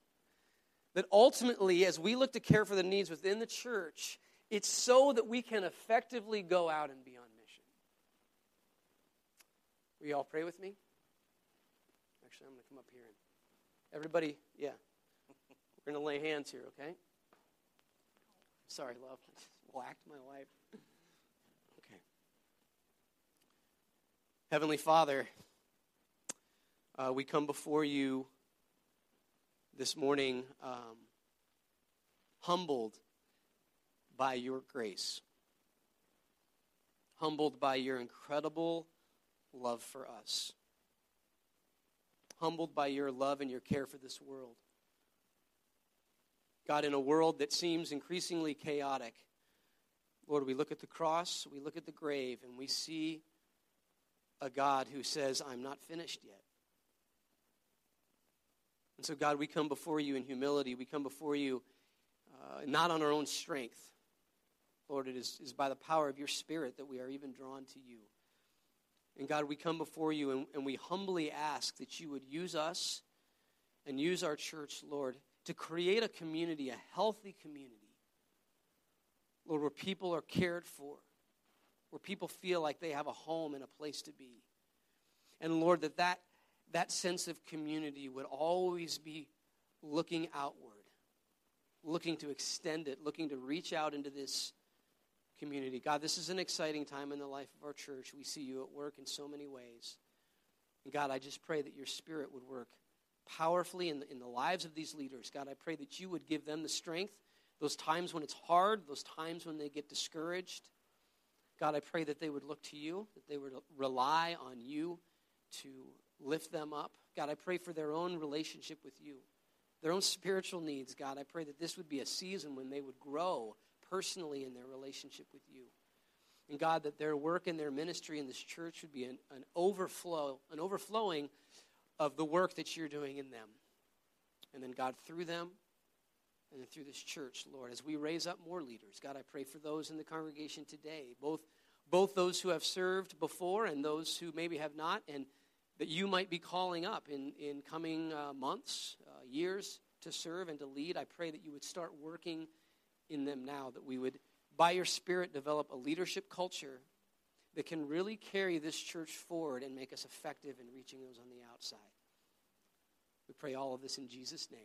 That 0.94 1.04
ultimately, 1.12 1.84
as 1.84 1.98
we 1.98 2.16
look 2.16 2.32
to 2.32 2.40
care 2.40 2.64
for 2.64 2.74
the 2.74 2.82
needs 2.82 3.10
within 3.10 3.38
the 3.38 3.46
church, 3.46 4.18
it's 4.50 4.68
so 4.68 5.12
that 5.12 5.26
we 5.26 5.42
can 5.42 5.64
effectively 5.64 6.42
go 6.42 6.70
out 6.70 6.90
and 6.90 7.04
be 7.04 7.12
on 7.12 7.24
mission. 7.40 7.64
Will 10.00 10.08
you 10.08 10.16
all 10.16 10.24
pray 10.24 10.44
with 10.44 10.58
me? 10.58 10.76
Actually, 12.28 12.48
I'm 12.48 12.52
going 12.52 12.62
to 12.62 12.68
come 12.68 12.78
up 12.78 12.84
here 12.92 13.00
and 13.06 13.96
everybody, 13.96 14.36
yeah. 14.58 14.76
We're 15.86 15.92
going 15.94 16.02
to 16.02 16.06
lay 16.06 16.20
hands 16.20 16.50
here, 16.50 16.60
okay? 16.78 16.92
Sorry, 18.66 18.96
love. 19.00 19.18
I 19.26 19.30
just 19.34 19.48
whacked 19.72 20.06
my 20.06 20.16
wife. 20.26 20.48
Okay. 20.74 22.00
Heavenly 24.50 24.76
Father, 24.76 25.26
uh, 26.98 27.14
we 27.14 27.24
come 27.24 27.46
before 27.46 27.82
you 27.82 28.26
this 29.78 29.96
morning 29.96 30.42
um, 30.62 30.98
humbled 32.40 32.98
by 34.18 34.34
your 34.34 34.60
grace, 34.70 35.22
humbled 37.14 37.58
by 37.58 37.76
your 37.76 37.98
incredible 37.98 38.86
love 39.54 39.82
for 39.82 40.06
us, 40.20 40.52
humbled 42.40 42.74
by 42.74 42.86
your 42.86 43.10
love 43.10 43.40
and 43.40 43.50
your 43.50 43.60
care 43.60 43.86
for 43.86 43.98
this 43.98 44.20
world. 44.20 44.56
God, 46.66 46.84
in 46.84 46.94
a 46.94 47.00
world 47.00 47.38
that 47.38 47.52
seems 47.52 47.92
increasingly 47.92 48.54
chaotic, 48.54 49.14
Lord, 50.26 50.46
we 50.46 50.54
look 50.54 50.70
at 50.70 50.80
the 50.80 50.86
cross, 50.86 51.46
we 51.50 51.60
look 51.60 51.76
at 51.76 51.86
the 51.86 51.92
grave, 51.92 52.40
and 52.44 52.58
we 52.58 52.66
see 52.66 53.22
a 54.40 54.50
God 54.50 54.86
who 54.92 55.02
says, 55.02 55.42
I'm 55.46 55.62
not 55.62 55.80
finished 55.80 56.20
yet. 56.22 56.42
And 58.98 59.06
so, 59.06 59.14
God, 59.14 59.38
we 59.38 59.46
come 59.46 59.68
before 59.68 60.00
you 60.00 60.16
in 60.16 60.24
humility. 60.24 60.74
We 60.74 60.84
come 60.84 61.02
before 61.02 61.36
you 61.36 61.62
uh, 62.34 62.62
not 62.66 62.90
on 62.90 63.00
our 63.00 63.12
own 63.12 63.26
strength. 63.26 63.78
Lord, 64.88 65.06
it 65.06 65.16
is, 65.16 65.38
is 65.42 65.52
by 65.52 65.68
the 65.68 65.76
power 65.76 66.08
of 66.08 66.18
your 66.18 66.28
Spirit 66.28 66.76
that 66.76 66.86
we 66.86 67.00
are 67.00 67.08
even 67.08 67.32
drawn 67.32 67.64
to 67.64 67.78
you. 67.78 67.98
And 69.18 69.28
God, 69.28 69.44
we 69.44 69.56
come 69.56 69.78
before 69.78 70.12
you 70.12 70.30
and, 70.30 70.46
and 70.54 70.64
we 70.64 70.76
humbly 70.76 71.32
ask 71.32 71.76
that 71.78 71.98
you 71.98 72.10
would 72.10 72.24
use 72.24 72.54
us 72.54 73.02
and 73.84 74.00
use 74.00 74.22
our 74.22 74.36
church, 74.36 74.82
Lord, 74.88 75.16
to 75.46 75.54
create 75.54 76.02
a 76.02 76.08
community, 76.08 76.70
a 76.70 76.76
healthy 76.94 77.34
community. 77.42 77.74
Lord, 79.46 79.62
where 79.62 79.70
people 79.70 80.14
are 80.14 80.20
cared 80.20 80.66
for, 80.66 80.96
where 81.90 81.98
people 81.98 82.28
feel 82.28 82.60
like 82.60 82.80
they 82.80 82.90
have 82.90 83.06
a 83.06 83.12
home 83.12 83.54
and 83.54 83.64
a 83.64 83.66
place 83.66 84.02
to 84.02 84.12
be. 84.12 84.42
And 85.40 85.60
Lord, 85.60 85.80
that 85.80 85.96
that, 85.96 86.20
that 86.72 86.92
sense 86.92 87.28
of 87.28 87.44
community 87.46 88.08
would 88.08 88.26
always 88.26 88.98
be 88.98 89.26
looking 89.82 90.28
outward, 90.34 90.84
looking 91.82 92.16
to 92.18 92.30
extend 92.30 92.88
it, 92.88 92.98
looking 93.02 93.30
to 93.30 93.36
reach 93.36 93.72
out 93.72 93.94
into 93.94 94.10
this 94.10 94.52
community. 95.38 95.80
God, 95.80 96.02
this 96.02 96.18
is 96.18 96.28
an 96.28 96.38
exciting 96.38 96.84
time 96.84 97.12
in 97.12 97.18
the 97.18 97.26
life 97.26 97.48
of 97.58 97.66
our 97.66 97.72
church. 97.72 98.12
We 98.16 98.24
see 98.24 98.42
you 98.42 98.62
at 98.62 98.70
work 98.70 98.94
in 98.98 99.06
so 99.06 99.28
many 99.28 99.46
ways. 99.46 99.96
And 100.84 100.92
God, 100.92 101.10
I 101.10 101.18
just 101.18 101.42
pray 101.42 101.62
that 101.62 101.76
your 101.76 101.86
spirit 101.86 102.32
would 102.32 102.44
work 102.44 102.68
powerfully 103.36 103.88
in 103.88 104.00
the, 104.00 104.10
in 104.10 104.18
the 104.18 104.26
lives 104.26 104.64
of 104.64 104.74
these 104.74 104.94
leaders. 104.94 105.30
God, 105.32 105.48
I 105.50 105.54
pray 105.54 105.76
that 105.76 106.00
you 106.00 106.08
would 106.08 106.26
give 106.26 106.46
them 106.46 106.62
the 106.62 106.68
strength, 106.68 107.12
those 107.60 107.76
times 107.76 108.14
when 108.14 108.22
it's 108.22 108.34
hard, 108.34 108.82
those 108.88 109.02
times 109.02 109.46
when 109.46 109.58
they 109.58 109.68
get 109.68 109.88
discouraged. 109.88 110.68
God, 111.60 111.74
I 111.74 111.80
pray 111.80 112.04
that 112.04 112.20
they 112.20 112.30
would 112.30 112.44
look 112.44 112.62
to 112.64 112.76
you, 112.76 113.06
that 113.14 113.28
they 113.28 113.36
would 113.36 113.52
rely 113.76 114.36
on 114.40 114.60
you 114.60 114.98
to 115.62 115.68
lift 116.20 116.52
them 116.52 116.72
up. 116.72 116.92
God, 117.16 117.28
I 117.28 117.34
pray 117.34 117.58
for 117.58 117.72
their 117.72 117.92
own 117.92 118.18
relationship 118.18 118.78
with 118.84 118.94
you, 119.00 119.16
their 119.82 119.92
own 119.92 120.02
spiritual 120.02 120.60
needs. 120.60 120.94
God, 120.94 121.18
I 121.18 121.24
pray 121.24 121.44
that 121.44 121.58
this 121.58 121.76
would 121.76 121.88
be 121.88 122.00
a 122.00 122.06
season 122.06 122.54
when 122.54 122.70
they 122.70 122.80
would 122.80 122.98
grow 123.00 123.56
personally 123.90 124.44
in 124.44 124.54
their 124.54 124.66
relationship 124.66 125.26
with 125.32 125.42
you. 125.48 125.64
And 126.50 126.58
God, 126.58 126.84
that 126.84 126.98
their 126.98 127.16
work 127.16 127.46
and 127.46 127.58
their 127.58 127.70
ministry 127.70 128.18
in 128.18 128.26
this 128.26 128.38
church 128.38 128.82
would 128.82 128.92
be 128.92 129.04
an, 129.04 129.18
an 129.34 129.44
overflow, 129.54 130.38
an 130.50 130.60
overflowing 130.60 131.28
of 131.98 132.16
the 132.16 132.24
work 132.24 132.54
that 132.54 132.76
you're 132.76 132.88
doing 132.88 133.18
in 133.18 133.30
them. 133.30 133.48
And 134.54 134.62
then, 134.62 134.70
God, 134.70 134.94
through 135.04 135.26
them 135.26 135.50
and 136.54 136.68
through 136.68 136.84
this 136.84 136.96
church, 136.96 137.44
Lord, 137.52 137.70
as 137.70 137.84
we 137.84 137.96
raise 137.96 138.26
up 138.26 138.38
more 138.46 138.62
leaders, 138.62 138.98
God, 139.02 139.16
I 139.16 139.22
pray 139.30 139.44
for 139.44 139.58
those 139.58 139.90
in 139.90 139.98
the 139.98 140.04
congregation 140.04 140.64
today, 140.64 141.14
both, 141.20 141.40
both 141.90 142.14
those 142.14 142.40
who 142.40 142.48
have 142.48 142.64
served 142.64 143.18
before 143.20 143.66
and 143.66 143.84
those 143.84 144.16
who 144.16 144.32
maybe 144.34 144.56
have 144.56 144.74
not, 144.74 145.02
and 145.06 145.26
that 145.78 145.88
you 145.88 146.06
might 146.06 146.30
be 146.30 146.38
calling 146.38 146.86
up 146.86 147.08
in, 147.10 147.32
in 147.38 147.62
coming 147.62 148.12
uh, 148.12 148.32
months, 148.32 148.96
uh, 149.06 149.20
years 149.28 149.80
to 150.00 150.10
serve 150.10 150.48
and 150.48 150.58
to 150.60 150.66
lead. 150.66 150.96
I 150.96 151.04
pray 151.04 151.30
that 151.30 151.44
you 151.44 151.52
would 151.52 151.64
start 151.64 151.92
working 152.02 152.46
in 153.10 153.24
them 153.24 153.44
now, 153.44 153.70
that 153.74 153.84
we 153.84 153.98
would, 153.98 154.18
by 154.56 154.72
your 154.72 154.84
Spirit, 154.84 155.32
develop 155.32 155.70
a 155.70 155.76
leadership 155.76 156.28
culture 156.30 156.80
that 157.54 157.66
can 157.66 157.88
really 157.88 158.16
carry 158.16 158.58
this 158.58 158.78
church 158.78 159.10
forward 159.10 159.62
and 159.62 159.74
make 159.74 159.92
us 159.92 160.04
effective 160.04 160.56
in 160.60 160.66
reaching 160.74 161.00
those 161.00 161.18
on 161.18 161.28
the 161.28 161.42
outside. 161.52 161.78
We 163.26 163.34
pray 163.34 163.54
all 163.54 163.74
of 163.74 163.82
this 163.82 163.98
in 163.98 164.08
Jesus' 164.08 164.48
name. 164.50 164.60